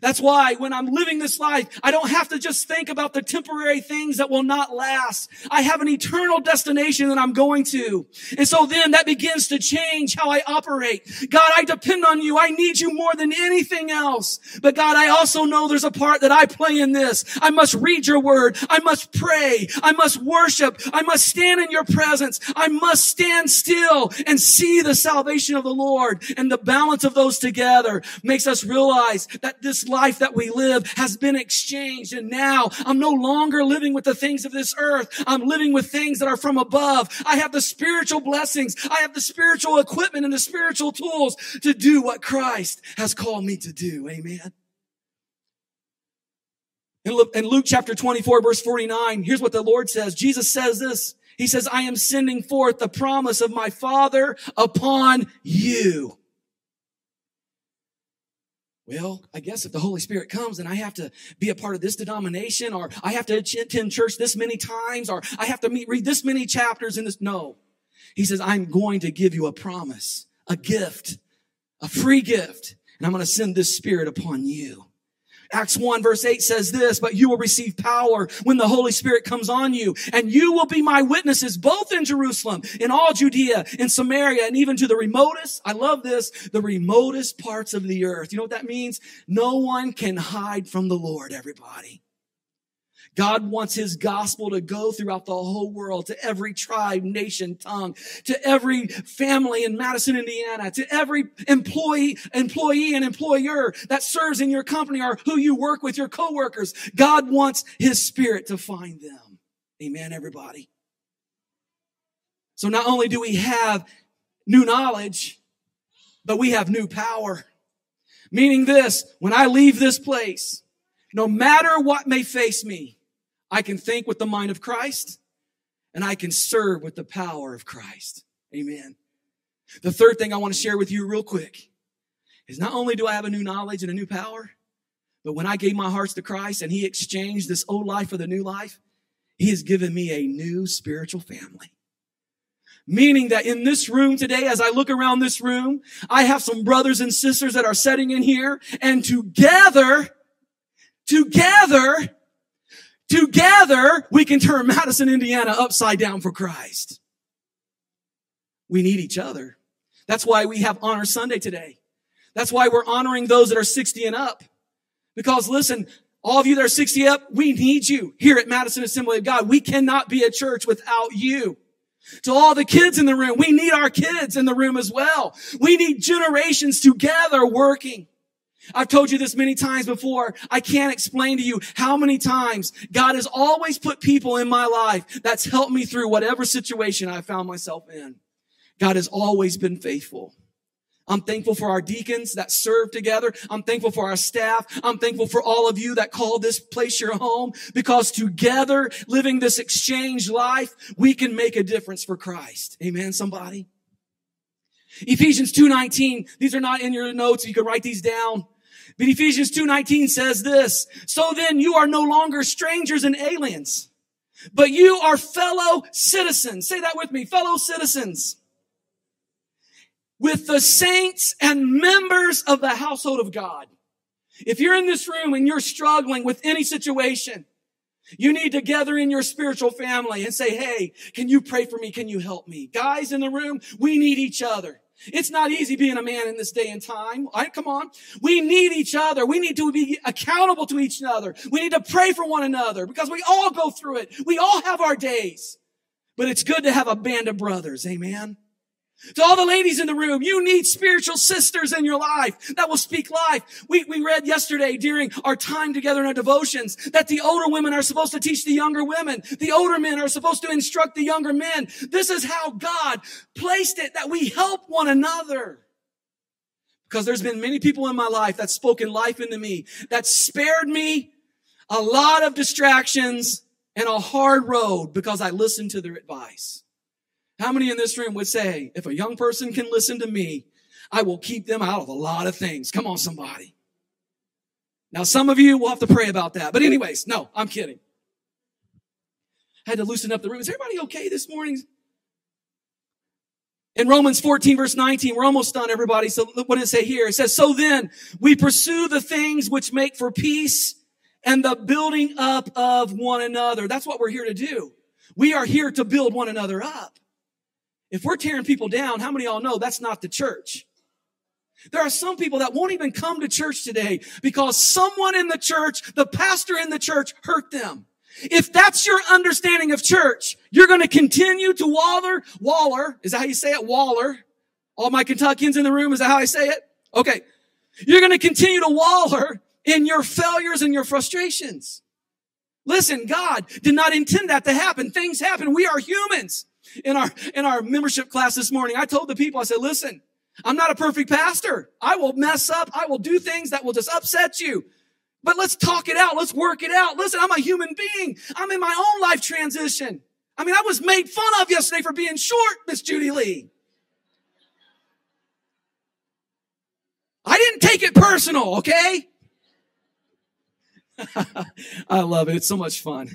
That's 0.00 0.20
why 0.20 0.54
when 0.54 0.72
I'm 0.72 0.86
living 0.86 1.18
this 1.18 1.38
life, 1.38 1.68
I 1.82 1.90
don't 1.90 2.10
have 2.10 2.28
to 2.28 2.38
just 2.38 2.66
think 2.66 2.88
about 2.88 3.12
the 3.12 3.22
temporary 3.22 3.80
things 3.80 4.16
that 4.16 4.30
will 4.30 4.42
not 4.42 4.74
last. 4.74 5.30
I 5.50 5.62
have 5.62 5.80
an 5.80 5.88
eternal 5.88 6.40
destination 6.40 7.08
that 7.08 7.18
I'm 7.18 7.32
going 7.32 7.64
to. 7.64 8.06
And 8.36 8.48
so 8.48 8.66
then 8.66 8.92
that 8.92 9.06
begins 9.06 9.48
to 9.48 9.58
change 9.58 10.16
how 10.16 10.30
I 10.30 10.42
operate. 10.46 11.08
God, 11.30 11.50
I 11.56 11.64
depend 11.64 12.04
on 12.04 12.20
you. 12.20 12.38
I 12.38 12.50
need 12.50 12.80
you 12.80 12.92
more 12.92 13.12
than 13.14 13.32
anything 13.32 13.90
else. 13.90 14.40
But 14.60 14.74
God, 14.74 14.96
I 14.96 15.08
also 15.08 15.44
know 15.44 15.68
there's 15.68 15.84
a 15.84 15.90
part 15.90 16.22
that 16.22 16.32
I 16.32 16.46
play 16.46 16.78
in 16.80 16.92
this. 16.92 17.38
I 17.40 17.50
must 17.50 17.74
read 17.74 18.06
your 18.06 18.20
word. 18.20 18.56
I 18.68 18.78
must 18.80 19.12
pray. 19.12 19.68
I 19.82 19.92
must 19.92 20.22
worship. 20.22 20.80
I 20.92 21.02
must 21.02 21.26
stand 21.26 21.60
in 21.60 21.70
your 21.70 21.84
presence. 21.84 22.40
I 22.56 22.68
must 22.68 23.06
stand 23.06 23.50
still 23.50 24.12
and 24.26 24.40
see 24.40 24.82
the 24.82 24.94
salvation 24.94 25.56
of 25.56 25.64
the 25.64 25.74
Lord. 25.74 26.22
And 26.36 26.50
the 26.50 26.58
balance 26.58 27.04
of 27.04 27.14
those 27.14 27.38
together 27.38 28.02
makes 28.22 28.46
us 28.46 28.64
realize 28.64 29.28
that 29.42 29.62
this 29.62 29.81
life 29.88 30.18
that 30.20 30.34
we 30.34 30.50
live 30.50 30.86
has 30.96 31.16
been 31.16 31.36
exchanged. 31.36 32.12
And 32.12 32.30
now 32.30 32.70
I'm 32.86 32.98
no 32.98 33.10
longer 33.10 33.64
living 33.64 33.94
with 33.94 34.04
the 34.04 34.14
things 34.14 34.44
of 34.44 34.52
this 34.52 34.74
earth. 34.78 35.22
I'm 35.26 35.46
living 35.46 35.72
with 35.72 35.90
things 35.90 36.18
that 36.18 36.28
are 36.28 36.36
from 36.36 36.58
above. 36.58 37.08
I 37.26 37.36
have 37.36 37.52
the 37.52 37.60
spiritual 37.60 38.20
blessings. 38.20 38.76
I 38.90 39.00
have 39.00 39.14
the 39.14 39.20
spiritual 39.20 39.78
equipment 39.78 40.24
and 40.24 40.32
the 40.32 40.38
spiritual 40.38 40.92
tools 40.92 41.36
to 41.62 41.74
do 41.74 42.02
what 42.02 42.22
Christ 42.22 42.80
has 42.96 43.14
called 43.14 43.44
me 43.44 43.56
to 43.58 43.72
do. 43.72 44.08
Amen. 44.08 44.52
In 47.04 47.44
Luke 47.44 47.64
chapter 47.66 47.94
24 47.94 48.42
verse 48.42 48.60
49, 48.60 49.24
here's 49.24 49.40
what 49.40 49.52
the 49.52 49.62
Lord 49.62 49.90
says. 49.90 50.14
Jesus 50.14 50.50
says 50.50 50.78
this. 50.78 51.14
He 51.36 51.46
says, 51.46 51.66
I 51.66 51.82
am 51.82 51.96
sending 51.96 52.42
forth 52.42 52.78
the 52.78 52.88
promise 52.88 53.40
of 53.40 53.50
my 53.50 53.70
Father 53.70 54.36
upon 54.56 55.26
you. 55.42 56.18
Well, 58.92 59.22
I 59.32 59.40
guess 59.40 59.64
if 59.64 59.72
the 59.72 59.78
Holy 59.78 60.00
Spirit 60.00 60.28
comes 60.28 60.58
and 60.58 60.68
I 60.68 60.74
have 60.74 60.92
to 60.94 61.10
be 61.38 61.48
a 61.48 61.54
part 61.54 61.74
of 61.74 61.80
this 61.80 61.96
denomination 61.96 62.74
or 62.74 62.90
I 63.02 63.12
have 63.12 63.24
to 63.26 63.36
attend 63.36 63.90
church 63.90 64.18
this 64.18 64.36
many 64.36 64.58
times 64.58 65.08
or 65.08 65.22
I 65.38 65.46
have 65.46 65.60
to 65.60 65.70
meet, 65.70 65.88
read 65.88 66.04
this 66.04 66.26
many 66.26 66.44
chapters 66.44 66.98
in 66.98 67.06
this. 67.06 67.18
No. 67.18 67.56
He 68.14 68.26
says, 68.26 68.38
I'm 68.38 68.66
going 68.66 69.00
to 69.00 69.10
give 69.10 69.34
you 69.34 69.46
a 69.46 69.52
promise, 69.52 70.26
a 70.46 70.56
gift, 70.56 71.16
a 71.80 71.88
free 71.88 72.20
gift, 72.20 72.76
and 72.98 73.06
I'm 73.06 73.12
going 73.12 73.22
to 73.22 73.26
send 73.26 73.54
this 73.54 73.74
spirit 73.74 74.08
upon 74.08 74.44
you. 74.44 74.84
Acts 75.52 75.76
1 75.76 76.02
verse 76.02 76.24
8 76.24 76.42
says 76.42 76.72
this, 76.72 76.98
but 76.98 77.14
you 77.14 77.28
will 77.28 77.38
receive 77.38 77.76
power 77.76 78.28
when 78.42 78.56
the 78.56 78.68
Holy 78.68 78.92
Spirit 78.92 79.24
comes 79.24 79.48
on 79.48 79.74
you, 79.74 79.94
and 80.12 80.30
you 80.30 80.52
will 80.52 80.66
be 80.66 80.82
my 80.82 81.02
witnesses 81.02 81.56
both 81.56 81.92
in 81.92 82.04
Jerusalem, 82.04 82.62
in 82.80 82.90
all 82.90 83.12
Judea, 83.12 83.64
in 83.78 83.88
Samaria, 83.88 84.46
and 84.46 84.56
even 84.56 84.76
to 84.76 84.86
the 84.86 84.96
remotest, 84.96 85.60
I 85.64 85.72
love 85.72 86.02
this, 86.02 86.30
the 86.48 86.60
remotest 86.60 87.38
parts 87.38 87.74
of 87.74 87.84
the 87.84 88.04
earth. 88.04 88.32
You 88.32 88.38
know 88.38 88.44
what 88.44 88.50
that 88.50 88.64
means? 88.64 89.00
No 89.28 89.58
one 89.58 89.92
can 89.92 90.16
hide 90.16 90.68
from 90.68 90.88
the 90.88 90.96
Lord, 90.96 91.32
everybody. 91.32 92.01
God 93.14 93.50
wants 93.50 93.74
his 93.74 93.96
gospel 93.96 94.50
to 94.50 94.60
go 94.60 94.90
throughout 94.90 95.26
the 95.26 95.32
whole 95.32 95.70
world, 95.70 96.06
to 96.06 96.24
every 96.24 96.54
tribe, 96.54 97.02
nation, 97.02 97.56
tongue, 97.56 97.94
to 98.24 98.42
every 98.46 98.86
family 98.86 99.64
in 99.64 99.76
Madison, 99.76 100.16
Indiana, 100.16 100.70
to 100.70 100.86
every 100.92 101.24
employee, 101.46 102.16
employee 102.32 102.94
and 102.94 103.04
employer 103.04 103.74
that 103.88 104.02
serves 104.02 104.40
in 104.40 104.50
your 104.50 104.64
company 104.64 105.02
or 105.02 105.18
who 105.26 105.38
you 105.38 105.54
work 105.54 105.82
with, 105.82 105.98
your 105.98 106.08
coworkers. 106.08 106.72
God 106.94 107.30
wants 107.30 107.64
his 107.78 108.00
spirit 108.00 108.46
to 108.46 108.56
find 108.56 109.00
them. 109.00 109.38
Amen, 109.82 110.12
everybody. 110.12 110.70
So 112.54 112.68
not 112.68 112.86
only 112.86 113.08
do 113.08 113.20
we 113.20 113.36
have 113.36 113.84
new 114.46 114.64
knowledge, 114.64 115.40
but 116.24 116.38
we 116.38 116.52
have 116.52 116.70
new 116.70 116.86
power. 116.86 117.44
Meaning 118.30 118.64
this, 118.64 119.04
when 119.18 119.34
I 119.34 119.46
leave 119.46 119.78
this 119.78 119.98
place, 119.98 120.62
no 121.12 121.28
matter 121.28 121.78
what 121.80 122.06
may 122.06 122.22
face 122.22 122.64
me, 122.64 122.96
I 123.52 123.60
can 123.60 123.76
think 123.76 124.06
with 124.06 124.18
the 124.18 124.26
mind 124.26 124.50
of 124.50 124.62
Christ 124.62 125.20
and 125.94 126.02
I 126.02 126.14
can 126.14 126.30
serve 126.30 126.82
with 126.82 126.96
the 126.96 127.04
power 127.04 127.54
of 127.54 127.66
Christ. 127.66 128.24
Amen. 128.54 128.96
The 129.82 129.92
third 129.92 130.18
thing 130.18 130.32
I 130.32 130.38
want 130.38 130.54
to 130.54 130.60
share 130.60 130.78
with 130.78 130.90
you 130.90 131.06
real 131.06 131.22
quick 131.22 131.68
is 132.48 132.58
not 132.58 132.72
only 132.72 132.94
do 132.94 133.06
I 133.06 133.12
have 133.12 133.26
a 133.26 133.30
new 133.30 133.42
knowledge 133.42 133.82
and 133.82 133.90
a 133.90 133.94
new 133.94 134.06
power, 134.06 134.52
but 135.22 135.34
when 135.34 135.46
I 135.46 135.56
gave 135.56 135.76
my 135.76 135.90
hearts 135.90 136.14
to 136.14 136.22
Christ 136.22 136.62
and 136.62 136.72
he 136.72 136.86
exchanged 136.86 137.48
this 137.48 137.64
old 137.68 137.86
life 137.86 138.08
for 138.08 138.16
the 138.16 138.26
new 138.26 138.42
life, 138.42 138.80
he 139.36 139.50
has 139.50 139.62
given 139.62 139.92
me 139.92 140.10
a 140.10 140.26
new 140.26 140.66
spiritual 140.66 141.20
family. 141.20 141.72
Meaning 142.86 143.28
that 143.28 143.44
in 143.44 143.64
this 143.64 143.88
room 143.88 144.16
today, 144.16 144.46
as 144.46 144.60
I 144.62 144.70
look 144.70 144.88
around 144.88 145.20
this 145.20 145.40
room, 145.42 145.82
I 146.08 146.24
have 146.24 146.42
some 146.42 146.64
brothers 146.64 147.00
and 147.02 147.12
sisters 147.12 147.52
that 147.52 147.66
are 147.66 147.74
sitting 147.74 148.10
in 148.10 148.22
here 148.22 148.60
and 148.80 149.04
together, 149.04 150.08
together, 151.06 152.16
together, 153.12 154.06
we 154.10 154.24
can 154.24 154.40
turn 154.40 154.66
Madison, 154.66 155.08
Indiana 155.08 155.50
upside 155.50 155.98
down 155.98 156.20
for 156.20 156.32
Christ. 156.32 157.00
We 158.68 158.82
need 158.82 159.00
each 159.00 159.18
other. 159.18 159.58
That's 160.08 160.24
why 160.24 160.46
we 160.46 160.58
have 160.58 160.78
Honor 160.82 161.04
Sunday 161.04 161.38
today. 161.38 161.78
That's 162.34 162.50
why 162.50 162.68
we're 162.68 162.86
honoring 162.86 163.26
those 163.26 163.50
that 163.50 163.58
are 163.58 163.64
60 163.64 164.04
and 164.06 164.16
up. 164.16 164.42
Because 165.14 165.48
listen, 165.48 165.86
all 166.22 166.40
of 166.40 166.46
you 166.46 166.54
that 166.54 166.64
are 166.64 166.68
60 166.68 167.06
up, 167.06 167.30
we 167.30 167.52
need 167.52 167.88
you 167.88 168.14
here 168.18 168.38
at 168.38 168.48
Madison 168.48 168.82
Assembly 168.82 169.18
of 169.18 169.24
God. 169.24 169.48
We 169.48 169.60
cannot 169.60 170.08
be 170.08 170.22
a 170.22 170.30
church 170.30 170.66
without 170.66 171.12
you. 171.12 171.58
To 172.22 172.32
all 172.32 172.54
the 172.54 172.64
kids 172.64 172.98
in 172.98 173.06
the 173.06 173.14
room, 173.14 173.36
we 173.38 173.52
need 173.52 173.72
our 173.72 173.90
kids 173.90 174.36
in 174.36 174.44
the 174.44 174.54
room 174.54 174.76
as 174.76 174.90
well. 174.90 175.36
We 175.60 175.76
need 175.76 176.00
generations 176.00 176.80
together 176.80 177.46
working. 177.46 178.08
I've 178.74 178.88
told 178.88 179.10
you 179.10 179.18
this 179.18 179.36
many 179.36 179.54
times 179.54 179.86
before. 179.86 180.34
I 180.50 180.60
can't 180.60 180.92
explain 180.92 181.38
to 181.38 181.42
you 181.42 181.60
how 181.74 181.96
many 181.96 182.18
times 182.18 182.72
God 182.92 183.14
has 183.14 183.26
always 183.26 183.78
put 183.78 184.00
people 184.00 184.36
in 184.36 184.48
my 184.48 184.66
life 184.66 185.22
that's 185.22 185.44
helped 185.44 185.72
me 185.72 185.84
through 185.84 186.08
whatever 186.08 186.44
situation 186.44 187.08
I 187.08 187.20
found 187.20 187.48
myself 187.48 187.88
in. 187.90 188.16
God 188.78 188.96
has 188.96 189.08
always 189.08 189.56
been 189.56 189.76
faithful. 189.76 190.34
I'm 191.08 191.20
thankful 191.20 191.54
for 191.54 191.68
our 191.68 191.82
deacons 191.82 192.34
that 192.34 192.52
serve 192.52 192.90
together. 192.92 193.32
I'm 193.50 193.62
thankful 193.62 193.90
for 193.90 194.08
our 194.08 194.16
staff. 194.16 194.66
I'm 194.84 194.98
thankful 194.98 195.26
for 195.26 195.42
all 195.42 195.68
of 195.68 195.78
you 195.78 195.96
that 195.96 196.12
call 196.12 196.38
this 196.38 196.60
place 196.60 197.00
your 197.00 197.16
home 197.16 197.52
because 197.74 198.12
together, 198.12 198.90
living 199.08 199.40
this 199.40 199.58
exchange 199.58 200.30
life, 200.30 200.74
we 200.96 201.14
can 201.14 201.34
make 201.34 201.56
a 201.56 201.64
difference 201.64 202.04
for 202.04 202.16
Christ. 202.16 202.76
Amen, 202.82 203.12
somebody? 203.12 203.66
Ephesians 205.00 205.52
2.19, 205.52 206.28
these 206.38 206.54
are 206.54 206.60
not 206.60 206.80
in 206.80 206.92
your 206.92 207.12
notes. 207.12 207.46
You 207.46 207.54
can 207.54 207.64
write 207.64 207.82
these 207.82 208.02
down. 208.02 208.46
But 208.98 209.08
Ephesians 209.08 209.50
2.19 209.50 210.08
says 210.08 210.42
this, 210.42 210.86
So 211.06 211.32
then 211.34 211.60
you 211.60 211.74
are 211.74 211.86
no 211.86 212.02
longer 212.02 212.42
strangers 212.42 213.04
and 213.04 213.16
aliens, 213.16 213.88
but 214.52 214.70
you 214.70 214.96
are 214.96 215.16
fellow 215.16 215.82
citizens. 215.92 216.68
Say 216.68 216.80
that 216.80 216.96
with 216.96 217.10
me, 217.10 217.24
fellow 217.24 217.56
citizens 217.56 218.36
with 220.22 220.46
the 220.46 220.60
saints 220.60 221.34
and 221.40 221.72
members 221.72 222.42
of 222.46 222.60
the 222.60 222.76
household 222.76 223.18
of 223.18 223.32
God. 223.32 223.66
If 224.46 224.60
you're 224.60 224.76
in 224.76 224.86
this 224.86 225.08
room 225.08 225.34
and 225.34 225.48
you're 225.48 225.58
struggling 225.58 226.24
with 226.24 226.40
any 226.44 226.62
situation, 226.62 227.44
you 228.18 228.32
need 228.32 228.52
to 228.52 228.60
gather 228.60 228.96
in 228.96 229.10
your 229.10 229.22
spiritual 229.22 229.70
family 229.70 230.24
and 230.24 230.32
say, 230.32 230.56
Hey, 230.56 230.92
can 231.12 231.28
you 231.28 231.40
pray 231.40 231.66
for 231.66 231.78
me? 231.78 231.90
Can 231.90 232.08
you 232.08 232.20
help 232.20 232.46
me? 232.46 232.68
Guys 232.68 233.10
in 233.10 233.20
the 233.20 233.30
room, 233.30 233.60
we 233.80 233.98
need 233.98 234.18
each 234.18 234.42
other. 234.42 234.81
It's 235.06 235.30
not 235.30 235.50
easy 235.50 235.76
being 235.76 235.96
a 235.96 236.02
man 236.02 236.28
in 236.28 236.36
this 236.36 236.52
day 236.52 236.68
and 236.70 236.82
time. 236.82 237.26
All 237.28 237.42
right, 237.42 237.52
come 237.52 237.66
on. 237.66 237.90
We 238.20 238.40
need 238.40 238.72
each 238.72 238.94
other. 238.94 239.26
We 239.26 239.38
need 239.38 239.56
to 239.56 239.72
be 239.72 239.98
accountable 240.04 240.66
to 240.66 240.78
each 240.78 241.02
other. 241.02 241.34
We 241.50 241.60
need 241.60 241.72
to 241.72 241.80
pray 241.80 242.12
for 242.12 242.26
one 242.26 242.42
another 242.42 242.86
because 242.86 243.10
we 243.10 243.22
all 243.28 243.50
go 243.50 243.70
through 243.70 243.98
it. 243.98 244.14
We 244.26 244.38
all 244.38 244.62
have 244.62 244.80
our 244.80 244.96
days. 244.96 245.58
But 246.16 246.28
it's 246.28 246.44
good 246.44 246.64
to 246.64 246.72
have 246.72 246.88
a 246.88 246.96
band 246.96 247.28
of 247.28 247.38
brothers. 247.38 247.86
Amen. 247.86 248.36
To 249.14 249.22
all 249.22 249.36
the 249.36 249.44
ladies 249.44 249.80
in 249.80 249.86
the 249.86 249.94
room, 249.94 250.22
you 250.22 250.44
need 250.44 250.64
spiritual 250.64 251.16
sisters 251.16 251.72
in 251.72 251.84
your 251.84 251.98
life 251.98 252.54
that 252.54 252.68
will 252.68 252.76
speak 252.76 253.10
life. 253.10 253.64
We, 253.68 253.84
we 253.84 254.00
read 254.00 254.26
yesterday 254.26 254.76
during 254.76 255.10
our 255.24 255.34
time 255.34 255.74
together 255.74 256.00
in 256.00 256.06
our 256.06 256.14
devotions 256.14 256.76
that 256.92 257.08
the 257.08 257.20
older 257.20 257.50
women 257.50 257.74
are 257.74 257.82
supposed 257.82 258.12
to 258.12 258.20
teach 258.20 258.44
the 258.44 258.52
younger 258.52 258.84
women. 258.84 259.22
The 259.38 259.50
older 259.50 259.78
men 259.80 260.00
are 260.00 260.08
supposed 260.08 260.42
to 260.42 260.50
instruct 260.50 260.94
the 260.94 261.04
younger 261.04 261.32
men. 261.32 261.66
This 261.90 262.10
is 262.10 262.24
how 262.24 262.52
God 262.52 263.00
placed 263.34 263.78
it 263.78 263.94
that 263.94 264.08
we 264.08 264.28
help 264.28 264.62
one 264.68 264.88
another. 264.88 265.58
Because 266.88 267.04
there's 267.04 267.22
been 267.22 267.40
many 267.40 267.58
people 267.58 267.88
in 267.88 267.96
my 267.96 268.06
life 268.08 268.36
that 268.36 268.50
spoken 268.50 268.92
life 268.92 269.18
into 269.18 269.38
me, 269.38 269.66
that 269.90 270.06
spared 270.06 270.68
me 270.68 271.10
a 271.68 271.80
lot 271.80 272.22
of 272.22 272.34
distractions 272.34 273.42
and 273.74 273.88
a 273.88 273.98
hard 273.98 274.46
road 274.46 274.92
because 274.92 275.20
I 275.20 275.30
listened 275.30 275.70
to 275.72 275.80
their 275.80 275.94
advice. 275.94 276.61
How 277.38 277.52
many 277.52 277.70
in 277.70 277.76
this 277.76 277.98
room 277.98 278.14
would 278.14 278.28
say, 278.28 278.72
if 278.74 278.86
a 278.86 278.94
young 278.94 279.16
person 279.16 279.52
can 279.52 279.70
listen 279.70 279.98
to 280.00 280.06
me, 280.06 280.46
I 280.90 281.02
will 281.02 281.18
keep 281.18 281.46
them 281.46 281.62
out 281.62 281.82
of 281.82 281.88
a 281.88 281.92
lot 281.92 282.26
of 282.26 282.36
things? 282.36 282.70
Come 282.70 282.86
on, 282.86 282.98
somebody. 282.98 283.54
Now, 284.92 285.04
some 285.04 285.30
of 285.30 285.38
you 285.38 285.56
will 285.56 285.70
have 285.70 285.80
to 285.80 285.86
pray 285.86 286.08
about 286.08 286.34
that. 286.34 286.52
But 286.52 286.62
anyways, 286.62 287.06
no, 287.06 287.30
I'm 287.34 287.48
kidding. 287.48 287.78
I 289.66 289.70
had 289.70 289.78
to 289.78 289.84
loosen 289.84 290.12
up 290.12 290.22
the 290.22 290.28
room. 290.28 290.40
Is 290.40 290.48
everybody 290.48 290.80
okay 290.80 291.08
this 291.08 291.28
morning? 291.28 291.62
In 293.74 293.88
Romans 293.88 294.20
14 294.20 294.56
verse 294.56 294.76
19, 294.76 295.16
we're 295.16 295.24
almost 295.24 295.54
done, 295.54 295.70
everybody. 295.70 296.10
So 296.10 296.26
what 296.46 296.56
does 296.58 296.64
it 296.64 296.76
say 296.76 296.84
here? 296.84 297.06
It 297.06 297.14
says, 297.14 297.34
so 297.34 297.54
then 297.54 297.90
we 298.20 298.36
pursue 298.36 298.88
the 298.88 299.00
things 299.00 299.48
which 299.48 299.72
make 299.72 299.96
for 299.96 300.12
peace 300.12 300.74
and 301.24 301.42
the 301.42 301.56
building 301.56 302.14
up 302.18 302.50
of 302.54 302.92
one 302.92 303.22
another. 303.22 303.68
That's 303.68 303.86
what 303.86 303.98
we're 303.98 304.10
here 304.10 304.26
to 304.26 304.34
do. 304.34 304.72
We 305.16 305.32
are 305.32 305.46
here 305.46 305.70
to 305.70 305.84
build 305.84 306.12
one 306.12 306.28
another 306.28 306.62
up. 306.62 306.98
If 307.92 308.04
we're 308.04 308.16
tearing 308.16 308.44
people 308.44 308.68
down, 308.68 309.00
how 309.00 309.12
many 309.12 309.26
y'all 309.26 309.42
know 309.42 309.58
that's 309.58 309.80
not 309.80 310.00
the 310.00 310.08
church? 310.08 310.66
There 311.70 311.82
are 311.82 311.90
some 311.90 312.16
people 312.16 312.40
that 312.40 312.54
won't 312.54 312.72
even 312.72 312.90
come 312.90 313.20
to 313.20 313.28
church 313.28 313.64
today 313.64 314.00
because 314.22 314.56
someone 314.56 315.14
in 315.14 315.28
the 315.28 315.36
church, 315.36 315.94
the 315.94 316.06
pastor 316.06 316.56
in 316.56 316.70
the 316.70 316.78
church 316.78 317.12
hurt 317.22 317.50
them. 317.50 317.84
If 318.22 318.50
that's 318.50 318.86
your 318.86 318.98
understanding 319.10 319.72
of 319.72 319.82
church, 319.82 320.36
you're 320.50 320.66
going 320.66 320.80
to 320.80 320.88
continue 320.88 321.52
to 321.52 321.66
waller, 321.66 322.22
waller, 322.40 322.98
is 323.02 323.12
that 323.12 323.18
how 323.18 323.24
you 323.24 323.34
say 323.34 323.52
it? 323.52 323.64
Waller. 323.64 324.18
All 324.74 324.90
my 324.90 325.04
Kentuckians 325.04 325.58
in 325.58 325.64
the 325.64 325.72
room, 325.72 325.92
is 325.92 325.98
that 325.98 326.06
how 326.06 326.16
I 326.16 326.24
say 326.24 326.48
it? 326.48 326.62
Okay. 326.94 327.20
You're 327.86 328.00
going 328.00 328.12
to 328.12 328.18
continue 328.18 328.60
to 328.60 328.70
waller 328.70 329.42
in 329.66 329.84
your 329.86 330.02
failures 330.02 330.62
and 330.62 330.72
your 330.72 330.84
frustrations. 330.84 331.82
Listen, 332.64 333.04
God 333.06 333.46
did 333.62 333.74
not 333.74 333.94
intend 333.94 334.30
that 334.30 334.44
to 334.44 334.52
happen. 334.54 334.90
Things 334.90 335.20
happen. 335.20 335.52
We 335.54 335.66
are 335.66 335.78
humans 335.78 336.46
in 336.84 336.96
our, 336.96 337.10
in 337.34 337.44
our 337.44 337.62
membership 337.62 338.10
class 338.10 338.34
this 338.34 338.52
morning, 338.52 338.76
I 338.78 338.84
told 338.84 339.08
the 339.08 339.16
people, 339.16 339.40
I 339.40 339.44
said, 339.44 339.58
listen, 339.58 340.02
I'm 340.44 340.56
not 340.56 340.70
a 340.70 340.74
perfect 340.74 341.10
pastor. 341.10 341.70
I 341.80 341.96
will 341.96 342.14
mess 342.14 342.50
up. 342.50 342.70
I 342.74 342.86
will 342.86 342.98
do 342.98 343.18
things 343.18 343.50
that 343.50 343.64
will 343.64 343.72
just 343.72 343.90
upset 343.90 344.40
you. 344.40 344.64
But 345.22 345.36
let's 345.36 345.54
talk 345.54 345.88
it 345.88 345.96
out. 345.96 346.16
Let's 346.16 346.34
work 346.34 346.62
it 346.62 346.70
out. 346.72 346.96
Listen, 346.96 347.20
I'm 347.22 347.30
a 347.30 347.40
human 347.40 347.74
being. 347.76 348.16
I'm 348.36 348.50
in 348.50 348.60
my 348.60 348.74
own 348.76 349.02
life 349.02 349.20
transition. 349.20 350.00
I 350.36 350.44
mean, 350.44 350.54
I 350.54 350.62
was 350.64 350.80
made 350.84 351.08
fun 351.08 351.32
of 351.40 351.50
yesterday 351.50 351.82
for 351.82 351.92
being 351.92 352.16
short, 352.16 352.56
Miss 352.66 352.82
Judy 352.82 353.10
Lee. 353.10 353.50
I 357.24 357.36
didn't 357.36 357.60
take 357.60 357.82
it 357.82 357.94
personal, 357.94 358.56
okay? 358.56 359.08
I 361.88 362.00
love 362.00 362.28
it. 362.28 362.36
It's 362.36 362.48
so 362.48 362.56
much 362.56 362.80
fun. 362.80 363.10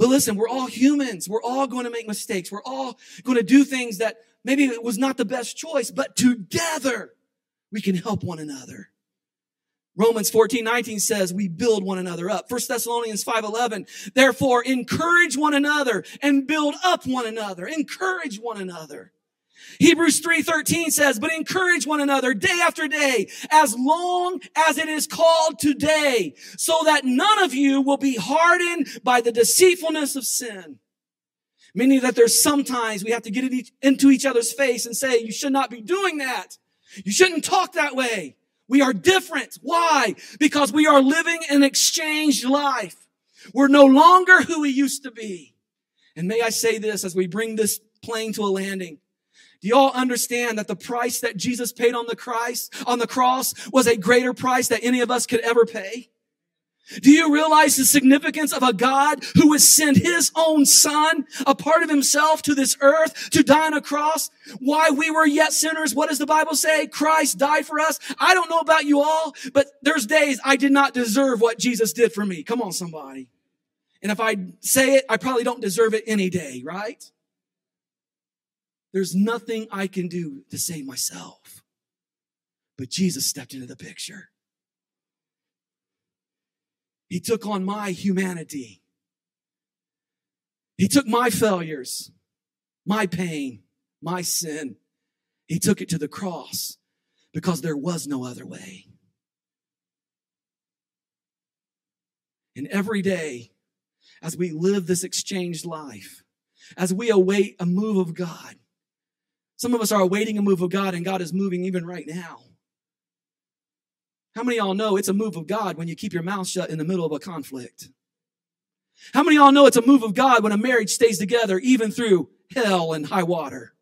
But 0.00 0.08
listen, 0.08 0.36
we're 0.36 0.48
all 0.48 0.66
humans. 0.66 1.28
We're 1.28 1.42
all 1.42 1.66
going 1.66 1.84
to 1.84 1.90
make 1.90 2.08
mistakes. 2.08 2.50
We're 2.50 2.62
all 2.64 2.98
going 3.22 3.36
to 3.36 3.44
do 3.44 3.64
things 3.64 3.98
that 3.98 4.16
maybe 4.42 4.64
it 4.64 4.82
was 4.82 4.96
not 4.96 5.18
the 5.18 5.26
best 5.26 5.58
choice, 5.58 5.90
but 5.90 6.16
together 6.16 7.12
we 7.70 7.82
can 7.82 7.94
help 7.94 8.24
one 8.24 8.38
another. 8.38 8.88
Romans 9.94 10.30
14, 10.30 10.64
19 10.64 11.00
says 11.00 11.34
we 11.34 11.48
build 11.48 11.84
one 11.84 11.98
another 11.98 12.30
up. 12.30 12.50
1 12.50 12.60
Thessalonians 12.66 13.22
5, 13.22 13.44
11, 13.44 13.84
therefore 14.14 14.62
encourage 14.64 15.36
one 15.36 15.52
another 15.52 16.02
and 16.22 16.46
build 16.46 16.76
up 16.82 17.06
one 17.06 17.26
another. 17.26 17.66
Encourage 17.66 18.40
one 18.40 18.58
another. 18.58 19.12
Hebrews 19.78 20.20
3:13 20.20 20.90
says, 20.90 21.18
"But 21.18 21.32
encourage 21.32 21.86
one 21.86 22.00
another 22.00 22.34
day 22.34 22.60
after 22.60 22.88
day, 22.88 23.30
as 23.50 23.74
long 23.74 24.40
as 24.54 24.78
it 24.78 24.88
is 24.88 25.06
called 25.06 25.58
today, 25.58 26.34
so 26.56 26.80
that 26.84 27.04
none 27.04 27.38
of 27.38 27.54
you 27.54 27.80
will 27.80 27.96
be 27.96 28.16
hardened 28.16 29.00
by 29.02 29.20
the 29.20 29.32
deceitfulness 29.32 30.16
of 30.16 30.26
sin." 30.26 30.78
Meaning 31.74 32.00
that 32.00 32.16
there's 32.16 32.42
sometimes 32.42 33.04
we 33.04 33.12
have 33.12 33.22
to 33.22 33.30
get 33.30 33.70
into 33.80 34.10
each 34.10 34.26
other's 34.26 34.52
face 34.52 34.86
and 34.86 34.96
say, 34.96 35.18
"You 35.18 35.32
should 35.32 35.52
not 35.52 35.70
be 35.70 35.80
doing 35.80 36.18
that. 36.18 36.58
You 37.04 37.12
shouldn't 37.12 37.44
talk 37.44 37.74
that 37.74 37.94
way. 37.94 38.36
We 38.66 38.82
are 38.82 38.92
different." 38.92 39.58
Why? 39.62 40.16
Because 40.38 40.72
we 40.72 40.86
are 40.86 41.00
living 41.00 41.40
an 41.48 41.62
exchanged 41.62 42.44
life. 42.44 42.96
We're 43.54 43.68
no 43.68 43.86
longer 43.86 44.42
who 44.42 44.60
we 44.60 44.70
used 44.70 45.04
to 45.04 45.10
be. 45.10 45.54
And 46.16 46.26
may 46.28 46.40
I 46.40 46.50
say 46.50 46.78
this 46.78 47.04
as 47.04 47.14
we 47.14 47.26
bring 47.26 47.56
this 47.56 47.80
plane 48.02 48.32
to 48.34 48.42
a 48.42 48.50
landing. 48.50 48.98
Do 49.60 49.68
y'all 49.68 49.92
understand 49.92 50.58
that 50.58 50.68
the 50.68 50.76
price 50.76 51.20
that 51.20 51.36
Jesus 51.36 51.72
paid 51.72 51.94
on 51.94 52.06
the 52.06 52.16
Christ, 52.16 52.74
on 52.86 52.98
the 52.98 53.06
cross 53.06 53.54
was 53.70 53.86
a 53.86 53.96
greater 53.96 54.32
price 54.32 54.68
that 54.68 54.82
any 54.82 55.00
of 55.00 55.10
us 55.10 55.26
could 55.26 55.40
ever 55.40 55.66
pay? 55.66 56.10
Do 57.02 57.10
you 57.10 57.32
realize 57.32 57.76
the 57.76 57.84
significance 57.84 58.52
of 58.52 58.64
a 58.64 58.72
God 58.72 59.22
who 59.34 59.52
has 59.52 59.68
sent 59.68 59.98
his 59.98 60.32
own 60.34 60.66
son, 60.66 61.26
a 61.46 61.54
part 61.54 61.82
of 61.82 61.90
himself 61.90 62.42
to 62.42 62.54
this 62.54 62.76
earth 62.80 63.30
to 63.30 63.44
die 63.44 63.66
on 63.66 63.74
a 63.74 63.80
cross? 63.80 64.30
Why 64.58 64.90
we 64.90 65.10
were 65.10 65.26
yet 65.26 65.52
sinners. 65.52 65.94
What 65.94 66.08
does 66.08 66.18
the 66.18 66.26
Bible 66.26 66.56
say? 66.56 66.88
Christ 66.88 67.38
died 67.38 67.64
for 67.64 67.78
us. 67.78 68.00
I 68.18 68.34
don't 68.34 68.50
know 68.50 68.58
about 68.58 68.86
you 68.86 69.02
all, 69.02 69.34
but 69.52 69.66
there's 69.82 70.06
days 70.06 70.40
I 70.44 70.56
did 70.56 70.72
not 70.72 70.92
deserve 70.92 71.40
what 71.40 71.58
Jesus 71.58 71.92
did 71.92 72.12
for 72.12 72.26
me. 72.26 72.42
Come 72.42 72.60
on, 72.60 72.72
somebody. 72.72 73.28
And 74.02 74.10
if 74.10 74.18
I 74.18 74.36
say 74.60 74.94
it, 74.94 75.04
I 75.08 75.16
probably 75.16 75.44
don't 75.44 75.60
deserve 75.60 75.94
it 75.94 76.04
any 76.06 76.28
day, 76.28 76.62
right? 76.64 77.04
There's 78.92 79.14
nothing 79.14 79.66
I 79.70 79.86
can 79.86 80.08
do 80.08 80.42
to 80.50 80.58
save 80.58 80.86
myself. 80.86 81.62
But 82.76 82.90
Jesus 82.90 83.26
stepped 83.26 83.54
into 83.54 83.66
the 83.66 83.76
picture. 83.76 84.30
He 87.08 87.20
took 87.20 87.46
on 87.46 87.64
my 87.64 87.90
humanity. 87.90 88.82
He 90.76 90.88
took 90.88 91.06
my 91.06 91.28
failures, 91.28 92.10
my 92.86 93.06
pain, 93.06 93.64
my 94.00 94.22
sin. 94.22 94.76
He 95.46 95.58
took 95.58 95.80
it 95.80 95.88
to 95.90 95.98
the 95.98 96.08
cross 96.08 96.78
because 97.34 97.60
there 97.60 97.76
was 97.76 98.06
no 98.06 98.24
other 98.24 98.46
way. 98.46 98.86
And 102.56 102.66
every 102.68 103.02
day, 103.02 103.52
as 104.22 104.36
we 104.36 104.50
live 104.52 104.86
this 104.86 105.04
exchanged 105.04 105.66
life, 105.66 106.22
as 106.76 106.94
we 106.94 107.10
await 107.10 107.56
a 107.58 107.66
move 107.66 107.96
of 107.96 108.14
God, 108.14 108.56
some 109.60 109.74
of 109.74 109.82
us 109.82 109.92
are 109.92 110.00
awaiting 110.00 110.38
a 110.38 110.42
move 110.42 110.62
of 110.62 110.70
God, 110.70 110.94
and 110.94 111.04
God 111.04 111.20
is 111.20 111.34
moving 111.34 111.66
even 111.66 111.84
right 111.84 112.06
now. 112.06 112.38
How 114.34 114.42
many 114.42 114.56
y'all 114.56 114.72
know 114.72 114.96
it's 114.96 115.08
a 115.08 115.12
move 115.12 115.36
of 115.36 115.46
God 115.46 115.76
when 115.76 115.86
you 115.86 115.94
keep 115.94 116.14
your 116.14 116.22
mouth 116.22 116.48
shut 116.48 116.70
in 116.70 116.78
the 116.78 116.84
middle 116.84 117.04
of 117.04 117.12
a 117.12 117.18
conflict? 117.18 117.90
How 119.12 119.22
many 119.22 119.36
y'all 119.36 119.52
know 119.52 119.66
it's 119.66 119.76
a 119.76 119.86
move 119.86 120.02
of 120.02 120.14
God 120.14 120.42
when 120.42 120.52
a 120.52 120.56
marriage 120.56 120.88
stays 120.88 121.18
together 121.18 121.58
even 121.58 121.90
through 121.90 122.30
hell 122.54 122.94
and 122.94 123.04
high 123.04 123.22
water? 123.22 123.74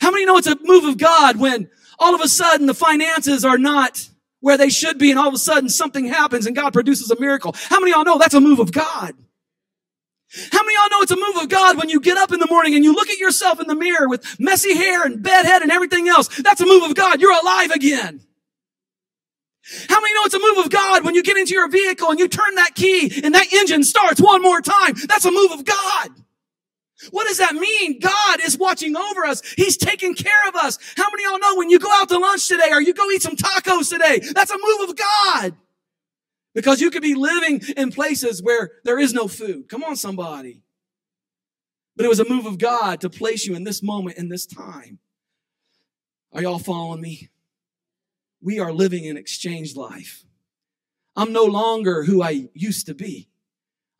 How 0.00 0.10
many 0.10 0.24
know 0.24 0.38
it's 0.38 0.48
a 0.48 0.58
move 0.60 0.82
of 0.82 0.98
God 0.98 1.38
when 1.38 1.70
all 2.00 2.16
of 2.16 2.20
a 2.20 2.26
sudden 2.26 2.66
the 2.66 2.74
finances 2.74 3.44
are 3.44 3.58
not 3.58 4.08
where 4.40 4.58
they 4.58 4.70
should 4.70 4.98
be 4.98 5.10
and 5.10 5.20
all 5.20 5.28
of 5.28 5.34
a 5.34 5.38
sudden 5.38 5.68
something 5.68 6.06
happens 6.06 6.46
and 6.46 6.56
God 6.56 6.72
produces 6.72 7.12
a 7.12 7.20
miracle? 7.20 7.54
How 7.56 7.78
many 7.78 7.92
y'all 7.92 8.04
know 8.04 8.18
that's 8.18 8.34
a 8.34 8.40
move 8.40 8.58
of 8.58 8.72
God? 8.72 9.14
How 10.52 10.62
many 10.62 10.74
y'all 10.74 10.90
know 10.90 11.02
it's 11.02 11.10
a 11.10 11.16
move 11.16 11.42
of 11.42 11.48
God 11.48 11.76
when 11.76 11.88
you 11.88 12.00
get 12.00 12.16
up 12.16 12.32
in 12.32 12.38
the 12.38 12.46
morning 12.46 12.74
and 12.74 12.84
you 12.84 12.94
look 12.94 13.10
at 13.10 13.18
yourself 13.18 13.60
in 13.60 13.66
the 13.66 13.74
mirror 13.74 14.08
with 14.08 14.38
messy 14.38 14.74
hair 14.74 15.04
and 15.04 15.22
bed 15.22 15.44
head 15.44 15.62
and 15.62 15.72
everything 15.72 16.08
else? 16.08 16.28
That's 16.42 16.60
a 16.60 16.66
move 16.66 16.84
of 16.84 16.94
God. 16.94 17.20
You're 17.20 17.38
alive 17.38 17.72
again. 17.72 18.20
How 19.88 20.00
many 20.00 20.14
know 20.14 20.22
it's 20.24 20.34
a 20.34 20.38
move 20.38 20.64
of 20.64 20.70
God 20.70 21.04
when 21.04 21.14
you 21.14 21.22
get 21.22 21.36
into 21.36 21.52
your 21.52 21.68
vehicle 21.68 22.10
and 22.10 22.18
you 22.18 22.28
turn 22.28 22.54
that 22.56 22.74
key 22.74 23.22
and 23.22 23.34
that 23.34 23.52
engine 23.52 23.84
starts 23.84 24.20
one 24.20 24.42
more 24.42 24.60
time? 24.60 24.94
That's 25.08 25.24
a 25.24 25.30
move 25.32 25.52
of 25.52 25.64
God. 25.64 26.10
What 27.10 27.26
does 27.26 27.38
that 27.38 27.54
mean? 27.54 27.98
God 27.98 28.40
is 28.44 28.58
watching 28.58 28.96
over 28.96 29.24
us. 29.24 29.42
He's 29.56 29.76
taking 29.76 30.14
care 30.14 30.48
of 30.48 30.54
us. 30.56 30.78
How 30.96 31.10
many 31.10 31.24
y'all 31.24 31.38
know 31.38 31.56
when 31.56 31.70
you 31.70 31.78
go 31.78 31.88
out 31.92 32.08
to 32.10 32.18
lunch 32.18 32.46
today 32.46 32.70
or 32.70 32.80
you 32.80 32.92
go 32.94 33.10
eat 33.10 33.22
some 33.22 33.36
tacos 33.36 33.90
today? 33.90 34.20
That's 34.34 34.50
a 34.50 34.58
move 34.58 34.90
of 34.90 34.96
God. 34.96 35.54
Because 36.54 36.80
you 36.80 36.90
could 36.90 37.02
be 37.02 37.14
living 37.14 37.62
in 37.76 37.92
places 37.92 38.42
where 38.42 38.72
there 38.84 38.98
is 38.98 39.12
no 39.12 39.28
food. 39.28 39.68
Come 39.68 39.84
on, 39.84 39.96
somebody. 39.96 40.62
But 41.96 42.06
it 42.06 42.08
was 42.08 42.20
a 42.20 42.28
move 42.28 42.46
of 42.46 42.58
God 42.58 43.00
to 43.02 43.10
place 43.10 43.46
you 43.46 43.54
in 43.54 43.64
this 43.64 43.82
moment, 43.82 44.18
in 44.18 44.28
this 44.28 44.46
time. 44.46 44.98
Are 46.32 46.42
y'all 46.42 46.58
following 46.58 47.00
me? 47.00 47.28
We 48.40 48.58
are 48.58 48.72
living 48.72 49.06
an 49.06 49.16
exchanged 49.16 49.76
life. 49.76 50.24
I'm 51.14 51.32
no 51.32 51.44
longer 51.44 52.04
who 52.04 52.22
I 52.22 52.48
used 52.54 52.86
to 52.86 52.94
be. 52.94 53.28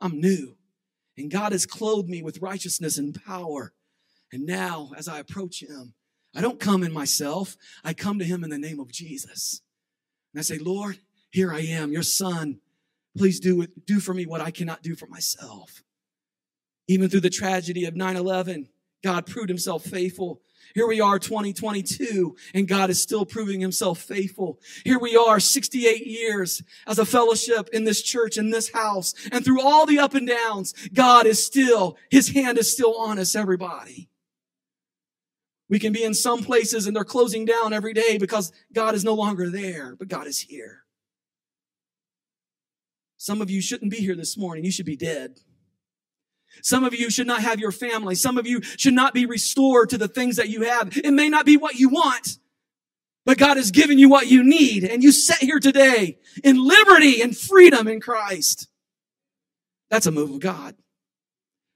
I'm 0.00 0.20
new. 0.20 0.56
And 1.16 1.30
God 1.30 1.52
has 1.52 1.66
clothed 1.66 2.08
me 2.08 2.22
with 2.22 2.40
righteousness 2.40 2.96
and 2.96 3.22
power. 3.24 3.74
And 4.32 4.46
now, 4.46 4.92
as 4.96 5.08
I 5.08 5.18
approach 5.18 5.62
Him, 5.62 5.94
I 6.34 6.40
don't 6.40 6.60
come 6.60 6.82
in 6.82 6.92
myself. 6.92 7.56
I 7.84 7.92
come 7.92 8.18
to 8.18 8.24
Him 8.24 8.44
in 8.44 8.50
the 8.50 8.58
name 8.58 8.80
of 8.80 8.92
Jesus. 8.92 9.60
And 10.32 10.40
I 10.40 10.42
say, 10.42 10.58
Lord, 10.58 10.98
here 11.30 11.52
I 11.52 11.60
am, 11.60 11.92
your 11.92 12.02
son. 12.02 12.60
Please 13.16 13.40
do, 13.40 13.66
do 13.86 14.00
for 14.00 14.14
me 14.14 14.26
what 14.26 14.40
I 14.40 14.50
cannot 14.50 14.82
do 14.82 14.94
for 14.94 15.06
myself. 15.06 15.82
Even 16.88 17.08
through 17.08 17.20
the 17.20 17.30
tragedy 17.30 17.84
of 17.84 17.96
9 17.96 18.16
11, 18.16 18.68
God 19.02 19.26
proved 19.26 19.48
himself 19.48 19.84
faithful. 19.84 20.40
Here 20.74 20.86
we 20.86 21.00
are 21.00 21.18
2022 21.18 22.36
and 22.54 22.68
God 22.68 22.90
is 22.90 23.02
still 23.02 23.24
proving 23.24 23.60
himself 23.60 23.98
faithful. 23.98 24.60
Here 24.84 24.98
we 24.98 25.16
are 25.16 25.40
68 25.40 26.06
years 26.06 26.62
as 26.86 26.98
a 26.98 27.04
fellowship 27.04 27.68
in 27.72 27.84
this 27.84 28.02
church, 28.02 28.36
in 28.36 28.50
this 28.50 28.72
house. 28.72 29.14
And 29.32 29.44
through 29.44 29.62
all 29.62 29.86
the 29.86 29.98
up 29.98 30.14
and 30.14 30.28
downs, 30.28 30.74
God 30.92 31.26
is 31.26 31.44
still, 31.44 31.96
his 32.10 32.30
hand 32.30 32.58
is 32.58 32.72
still 32.72 32.96
on 32.98 33.18
us, 33.18 33.34
everybody. 33.34 34.08
We 35.68 35.78
can 35.78 35.92
be 35.92 36.04
in 36.04 36.14
some 36.14 36.42
places 36.42 36.86
and 36.86 36.94
they're 36.94 37.04
closing 37.04 37.44
down 37.44 37.72
every 37.72 37.92
day 37.92 38.18
because 38.18 38.52
God 38.72 38.94
is 38.94 39.04
no 39.04 39.14
longer 39.14 39.50
there, 39.50 39.96
but 39.96 40.08
God 40.08 40.26
is 40.26 40.38
here. 40.38 40.84
Some 43.20 43.42
of 43.42 43.50
you 43.50 43.60
shouldn't 43.60 43.90
be 43.90 43.98
here 43.98 44.14
this 44.14 44.38
morning. 44.38 44.64
You 44.64 44.70
should 44.70 44.86
be 44.86 44.96
dead. 44.96 45.40
Some 46.62 46.84
of 46.84 46.94
you 46.94 47.10
should 47.10 47.26
not 47.26 47.42
have 47.42 47.60
your 47.60 47.70
family. 47.70 48.14
Some 48.14 48.38
of 48.38 48.46
you 48.46 48.62
should 48.62 48.94
not 48.94 49.12
be 49.12 49.26
restored 49.26 49.90
to 49.90 49.98
the 49.98 50.08
things 50.08 50.36
that 50.36 50.48
you 50.48 50.62
have. 50.62 50.96
It 50.96 51.10
may 51.10 51.28
not 51.28 51.44
be 51.44 51.58
what 51.58 51.74
you 51.74 51.90
want, 51.90 52.38
but 53.26 53.36
God 53.36 53.58
has 53.58 53.72
given 53.72 53.98
you 53.98 54.08
what 54.08 54.28
you 54.28 54.42
need. 54.42 54.84
And 54.84 55.02
you 55.02 55.12
sit 55.12 55.36
here 55.36 55.60
today 55.60 56.16
in 56.42 56.66
liberty 56.66 57.20
and 57.20 57.36
freedom 57.36 57.88
in 57.88 58.00
Christ. 58.00 58.68
That's 59.90 60.06
a 60.06 60.10
move 60.10 60.30
of 60.30 60.40
God. 60.40 60.74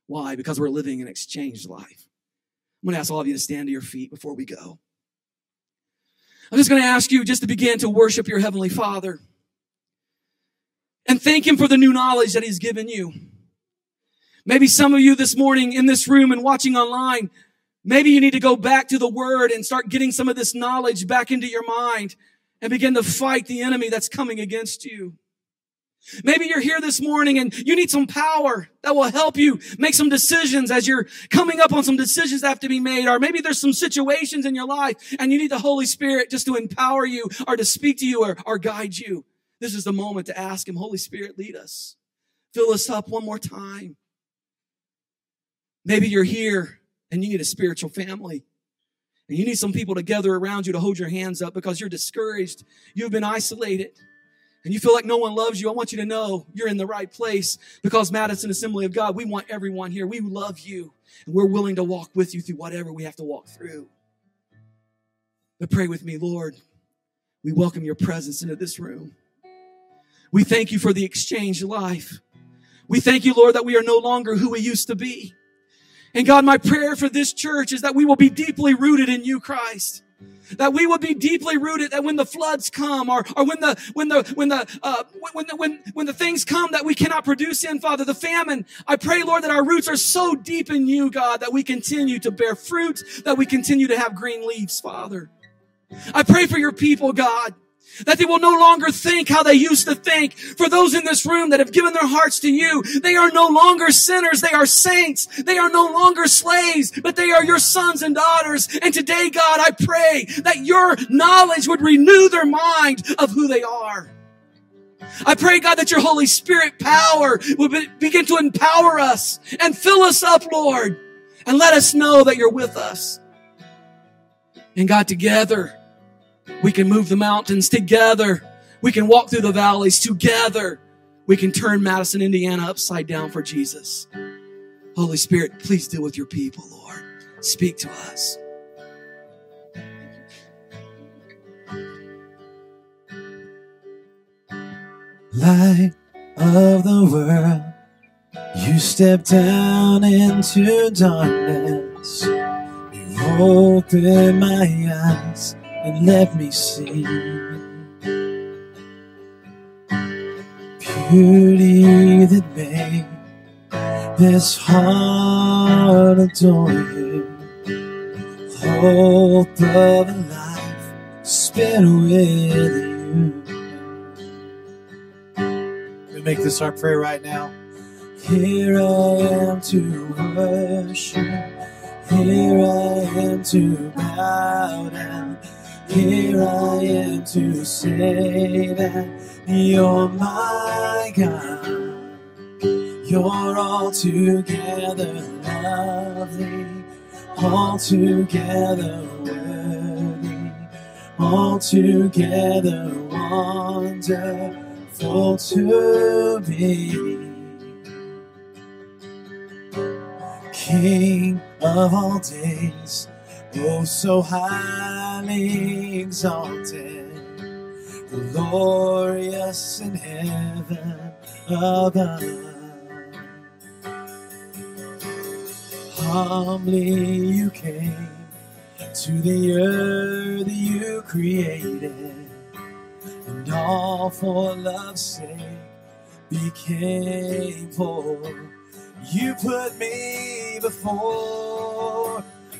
Why? 0.07 0.37
Because 0.37 0.59
we're 0.59 0.71
living 0.71 1.03
an 1.03 1.09
exchanged 1.09 1.69
life. 1.69 2.09
I'm 2.83 2.87
going 2.87 2.95
to 2.95 3.01
ask 3.01 3.13
all 3.13 3.21
of 3.21 3.27
you 3.27 3.35
to 3.35 3.39
stand 3.39 3.69
to 3.69 3.73
your 3.73 3.83
feet 3.83 4.11
before 4.11 4.35
we 4.35 4.47
go. 4.47 4.79
I'm 6.51 6.57
just 6.57 6.71
going 6.71 6.81
to 6.81 6.89
ask 6.89 7.13
you 7.13 7.23
just 7.23 7.43
to 7.43 7.47
begin 7.47 7.81
to 7.81 7.91
worship 7.91 8.29
your 8.29 8.39
Heavenly 8.39 8.71
Father 8.71 9.21
and 11.07 11.21
thank 11.21 11.47
Him 11.47 11.57
for 11.57 11.69
the 11.69 11.77
new 11.77 11.93
knowledge 11.93 12.33
that 12.33 12.45
He's 12.45 12.59
given 12.59 12.89
you. 12.89 13.13
Maybe 14.47 14.67
some 14.67 14.95
of 14.95 15.01
you 15.01 15.17
this 15.17 15.37
morning 15.37 15.73
in 15.73 15.87
this 15.87 16.07
room 16.07 16.31
and 16.31 16.43
watching 16.43 16.77
online, 16.77 17.31
maybe 17.83 18.11
you 18.11 18.21
need 18.21 18.33
to 18.33 18.41
go 18.41 18.57
back 18.57 18.89
to 18.89 18.99
the 18.99 19.09
Word 19.09 19.51
and 19.51 19.65
start 19.65 19.89
getting 19.89 20.13
some 20.13 20.29
of 20.29 20.37
this 20.37 20.55
knowledge 20.55 21.07
back 21.07 21.31
into 21.31 21.47
your 21.47 21.67
mind 21.67 22.17
and 22.61 22.71
begin 22.71 22.95
to 22.95 23.03
fight 23.03 23.47
the 23.47 23.63
enemy 23.63 23.89
that's 23.89 24.09
coming 24.09 24.41
against 24.41 24.85
you. 24.85 25.15
Maybe 26.23 26.47
you're 26.47 26.61
here 26.61 26.81
this 26.81 27.01
morning 27.01 27.39
and 27.39 27.57
you 27.67 27.75
need 27.75 27.91
some 27.91 28.07
power 28.07 28.69
that 28.83 28.95
will 28.95 29.11
help 29.11 29.37
you 29.39 29.59
make 29.79 29.95
some 29.95 30.11
decisions 30.11 30.71
as 30.71 30.87
you're 30.87 31.07
coming 31.31 31.61
up 31.61 31.73
on 31.73 31.83
some 31.83 31.97
decisions 31.97 32.43
that 32.43 32.49
have 32.49 32.61
to 32.61 32.69
be 32.69 32.81
made. 32.81 33.09
Or 33.09 33.19
maybe 33.19 33.41
there's 33.41 33.61
some 33.61 33.73
situations 33.73 34.45
in 34.45 34.55
your 34.55 34.67
life 34.67 34.97
and 35.19 35.33
you 35.33 35.39
need 35.39 35.51
the 35.51 35.59
Holy 35.59 35.87
Spirit 35.87 36.31
just 36.31 36.47
to 36.47 36.57
empower 36.57 37.07
you 37.07 37.29
or 37.49 37.57
to 37.57 37.65
speak 37.65 37.99
to 37.99 38.07
you 38.07 38.23
or, 38.23 38.37
or 38.45 38.59
guide 38.59 38.99
you. 38.99 39.25
This 39.61 39.75
is 39.75 39.85
the 39.85 39.93
moment 39.93 40.27
to 40.27 40.39
ask 40.39 40.69
Him, 40.69 40.77
Holy 40.77 40.99
Spirit, 40.99 41.39
lead 41.39 41.57
us. 41.57 41.97
Fill 42.53 42.73
us 42.73 42.89
up 42.89 43.09
one 43.09 43.25
more 43.25 43.39
time. 43.39 43.97
Maybe 45.85 46.09
you're 46.09 46.25
here 46.25 46.81
and 47.11 47.23
you 47.23 47.31
need 47.31 47.41
a 47.41 47.45
spiritual 47.45 47.91
family. 47.91 48.45
And 49.29 49.39
you 49.39 49.45
need 49.45 49.57
some 49.57 49.73
people 49.73 49.95
to 49.95 50.03
gather 50.03 50.35
around 50.35 50.67
you 50.67 50.73
to 50.73 50.81
hold 50.81 50.99
your 50.99 51.09
hands 51.09 51.41
up 51.41 51.55
because 51.55 51.81
you're 51.81 51.89
discouraged. 51.89 52.65
You've 52.95 53.13
been 53.13 53.25
isolated. 53.25 53.93
And 54.65 54.73
you 54.73 54.81
feel 54.81 54.95
like 54.95 55.05
no 55.05 55.19
one 55.19 55.35
loves 55.35 55.61
you. 55.61 55.69
I 55.69 55.73
want 55.73 55.93
you 55.93 55.99
to 55.99 56.07
know 56.07 56.47
you're 56.55 56.69
in 56.69 56.79
the 56.79 56.87
right 56.87 57.11
place 57.11 57.59
because 57.83 58.11
Madison 58.11 58.51
Assembly 58.51 58.87
of 58.87 58.95
God, 58.95 59.15
we 59.15 59.27
want 59.27 59.47
everyone 59.51 59.91
here. 59.91 60.07
We 60.07 60.21
love 60.21 60.59
you. 60.61 60.95
And 61.27 61.35
we're 61.35 61.47
willing 61.47 61.77
to 61.77 61.85
walk 61.85 62.11
with 62.15 62.35
you 62.35 62.41
through 62.41 62.57
whatever 62.57 62.91
we 62.93 63.05
have 63.05 63.17
to 63.17 63.25
walk 63.25 63.47
through. 63.47 63.89
But 65.61 65.71
pray 65.71 65.87
with 65.87 66.03
me, 66.03 66.17
Lord. 66.17 66.57
We 67.43 67.53
welcome 67.53 67.85
your 67.85 67.95
presence 67.95 68.43
into 68.43 68.57
this 68.57 68.79
room. 68.79 69.15
We 70.35 70.43
thank 70.43 70.73
you 70.73 70.81
for 70.81 70.93
the 70.93 71.05
exchange 71.05 71.63
life. 71.63 72.19
We 72.89 72.99
thank 72.99 73.25
you, 73.25 73.35
Lord, 73.35 73.55
that 73.55 73.65
we 73.65 73.77
are 73.77 73.85
no 73.85 73.99
longer 73.99 74.35
who 74.35 74.51
we 74.51 74.59
used 74.59 74.89
to 74.89 74.97
be. 74.97 75.33
And 76.13 76.27
God, 76.27 76.45
my 76.45 76.59
prayer 76.59 76.97
for 76.97 77.09
this 77.09 77.33
church 77.33 77.73
is 77.73 77.83
that 77.83 77.95
we 77.95 78.05
will 78.05 78.17
be 78.17 78.31
deeply 78.31 78.75
rooted 78.75 79.09
in 79.09 79.25
you, 79.25 79.39
Christ. 79.39 80.03
That 80.57 80.73
we 80.73 80.89
will 80.89 80.99
be 80.99 81.15
deeply 81.15 81.57
rooted. 81.57 81.93
That 81.93 82.03
when 82.03 82.17
the 82.17 82.27
floods 82.27 82.69
come, 82.69 83.11
or, 83.11 83.25
or 83.37 83.47
when 83.47 83.61
the 83.61 83.81
when 83.93 84.09
the 84.09 84.25
when 84.35 84.49
the 84.49 84.67
uh, 84.83 85.05
when 85.35 85.47
the 85.47 85.55
when 85.55 85.81
when 85.93 86.07
the 86.07 86.13
things 86.13 86.45
come 86.45 86.73
that 86.73 86.85
we 86.85 86.97
cannot 86.97 87.25
produce 87.25 87.63
in, 87.63 87.79
Father, 87.79 88.05
the 88.05 88.13
famine. 88.13 88.67
I 88.89 88.97
pray, 88.97 89.23
Lord, 89.23 89.45
that 89.45 89.53
our 89.53 89.65
roots 89.65 89.87
are 89.87 89.97
so 89.97 90.35
deep 90.35 90.69
in 90.69 90.89
you, 90.89 91.13
God, 91.13 91.43
that 91.43 91.53
we 91.53 91.63
continue 91.63 92.19
to 92.19 92.33
bear 92.33 92.57
fruit, 92.57 93.05
that 93.25 93.39
we 93.39 93.47
continue 93.47 93.87
to 93.87 93.97
have 93.97 94.17
green 94.17 94.45
leaves, 94.49 94.81
Father. 94.81 95.31
I 96.13 96.25
pray 96.25 96.47
for 96.49 96.59
your 96.59 96.73
people, 96.73 97.13
God. 97.13 97.55
That 98.07 98.19
they 98.19 98.25
will 98.25 98.41
no 98.41 98.59
longer 98.59 98.91
think 98.91 99.29
how 99.29 99.43
they 99.43 99.55
used 99.55 99.87
to 99.87 99.95
think. 99.95 100.35
For 100.35 100.69
those 100.69 100.95
in 100.95 101.05
this 101.05 101.25
room 101.25 101.51
that 101.51 101.61
have 101.61 101.73
given 101.73 101.93
their 101.93 102.09
hearts 102.09 102.41
to 102.41 102.51
you, 102.51 102.83
they 103.03 103.15
are 103.15 103.31
no 103.31 103.49
longer 103.49 103.91
sinners. 103.91 104.41
They 104.41 104.51
are 104.51 104.67
saints. 104.67 105.27
They 105.43 105.59
are 105.59 105.71
no 105.71 105.93
longer 105.93 106.27
slaves, 106.27 106.93
but 107.03 107.17
they 107.17 107.31
are 107.31 107.45
your 107.45 107.59
sons 107.59 108.03
and 108.03 108.15
daughters. 108.15 108.69
And 108.83 108.93
today, 108.93 109.31
God, 109.31 109.61
I 109.61 109.71
pray 109.71 110.27
that 110.43 110.65
your 110.65 110.97
knowledge 111.09 111.69
would 111.69 111.81
renew 111.81 112.29
their 112.29 112.47
mind 112.47 113.05
of 113.19 113.31
who 113.31 113.49
they 113.49 113.63
are. 113.63 114.11
I 115.27 115.35
pray, 115.35 115.61
God, 115.61 115.77
that 115.77 115.91
your 115.91 116.01
Holy 116.01 116.27
Spirit 116.27 116.79
power 116.79 117.39
will 117.59 117.69
be, 117.69 117.87
begin 117.99 118.27
to 118.27 118.37
empower 118.37 118.99
us 118.99 119.39
and 119.61 119.77
fill 119.77 120.03
us 120.03 120.23
up, 120.23 120.43
Lord, 120.51 120.99
and 121.47 121.59
let 121.59 121.75
us 121.75 121.95
know 121.95 122.25
that 122.25 122.37
you're 122.37 122.51
with 122.51 122.77
us. 122.77 123.21
And 124.77 124.89
God, 124.89 125.07
together, 125.07 125.79
we 126.63 126.73
can 126.73 126.89
move 126.89 127.09
the 127.09 127.17
mountains 127.17 127.69
together. 127.69 128.43
We 128.81 128.93
can 128.93 129.07
walk 129.07 129.31
through 129.31 129.43
the 129.43 129.53
valleys 129.53 130.01
together. 130.01 130.81
We 131.27 131.37
can 131.37 131.53
turn 131.53 131.83
Madison, 131.83 132.21
Indiana 132.21 132.65
upside 132.69 133.07
down 133.07 133.31
for 133.31 133.43
Jesus. 133.43 134.07
Holy 134.97 135.17
Spirit, 135.17 135.59
please 135.59 135.89
deal 135.89 136.03
with 136.03 136.17
your 136.17 136.27
people, 136.27 136.65
Lord. 136.71 137.03
Speak 137.41 137.77
to 137.79 137.91
us. 137.91 138.39
Light 145.33 145.93
of 146.37 146.85
the 146.85 147.09
world, 147.11 147.63
you 148.57 148.79
step 148.79 149.25
down 149.25 150.05
into 150.05 150.91
darkness. 150.91 152.25
You 152.25 153.19
open 153.41 154.39
my 154.39 154.93
eyes 154.95 155.57
and 155.85 156.07
let 156.07 156.35
me 156.35 156.51
see 156.51 157.05
beauty 161.11 162.25
that 162.25 162.45
made 162.57 163.07
this 164.19 164.57
heart 164.57 166.19
adore 166.19 166.73
you. 166.73 167.39
Hope 168.59 169.61
of 169.61 170.09
a 170.09 170.27
life 170.31 170.93
spent 171.23 171.85
with 171.85 172.19
you. 172.19 173.45
We 176.13 176.23
make 176.23 176.39
this 176.39 176.63
our 176.63 176.73
prayer 176.73 176.99
right 176.99 177.23
now. 177.23 177.53
Here 178.23 178.79
I 178.79 178.81
am 178.81 179.61
to 179.61 180.15
worship. 180.35 181.25
Here 182.11 182.59
I 182.59 183.21
am 183.21 183.43
to 183.45 183.91
bow 183.91 184.89
down. 184.89 185.39
Here 185.89 186.43
I 186.43 186.83
am 186.83 187.25
to 187.27 187.65
say 187.65 188.75
that 188.75 189.07
you're 189.47 190.09
my 190.09 191.13
God. 191.17 191.85
You're 193.07 193.59
altogether 193.59 195.13
lovely, 195.45 196.67
altogether 197.37 199.07
worthy, 199.23 200.51
altogether 201.19 202.91
wonderful 203.11 205.37
to 205.37 206.41
me. 206.41 206.95
King 210.53 211.41
of 211.61 211.93
all 211.95 212.19
days, 212.21 213.09
oh 213.59 213.85
so 213.85 214.23
highly 214.23 216.01
exalted, 216.01 217.13
glorious 218.33 219.81
in 219.81 219.95
heaven 219.95 221.13
above. 221.49 222.23
Humbly 225.97 226.91
you 226.91 227.51
came 227.51 228.09
to 228.95 229.13
the 229.21 229.61
earth 229.61 230.49
you 230.49 231.03
created, 231.07 232.29
and 233.27 233.53
all 233.53 234.11
for 234.11 234.55
love's 234.57 235.01
sake 235.01 235.41
became 236.31 237.69
poor. 237.77 238.51
You 239.13 239.35
put 239.35 239.77
me 239.79 240.59
before, 240.61 242.25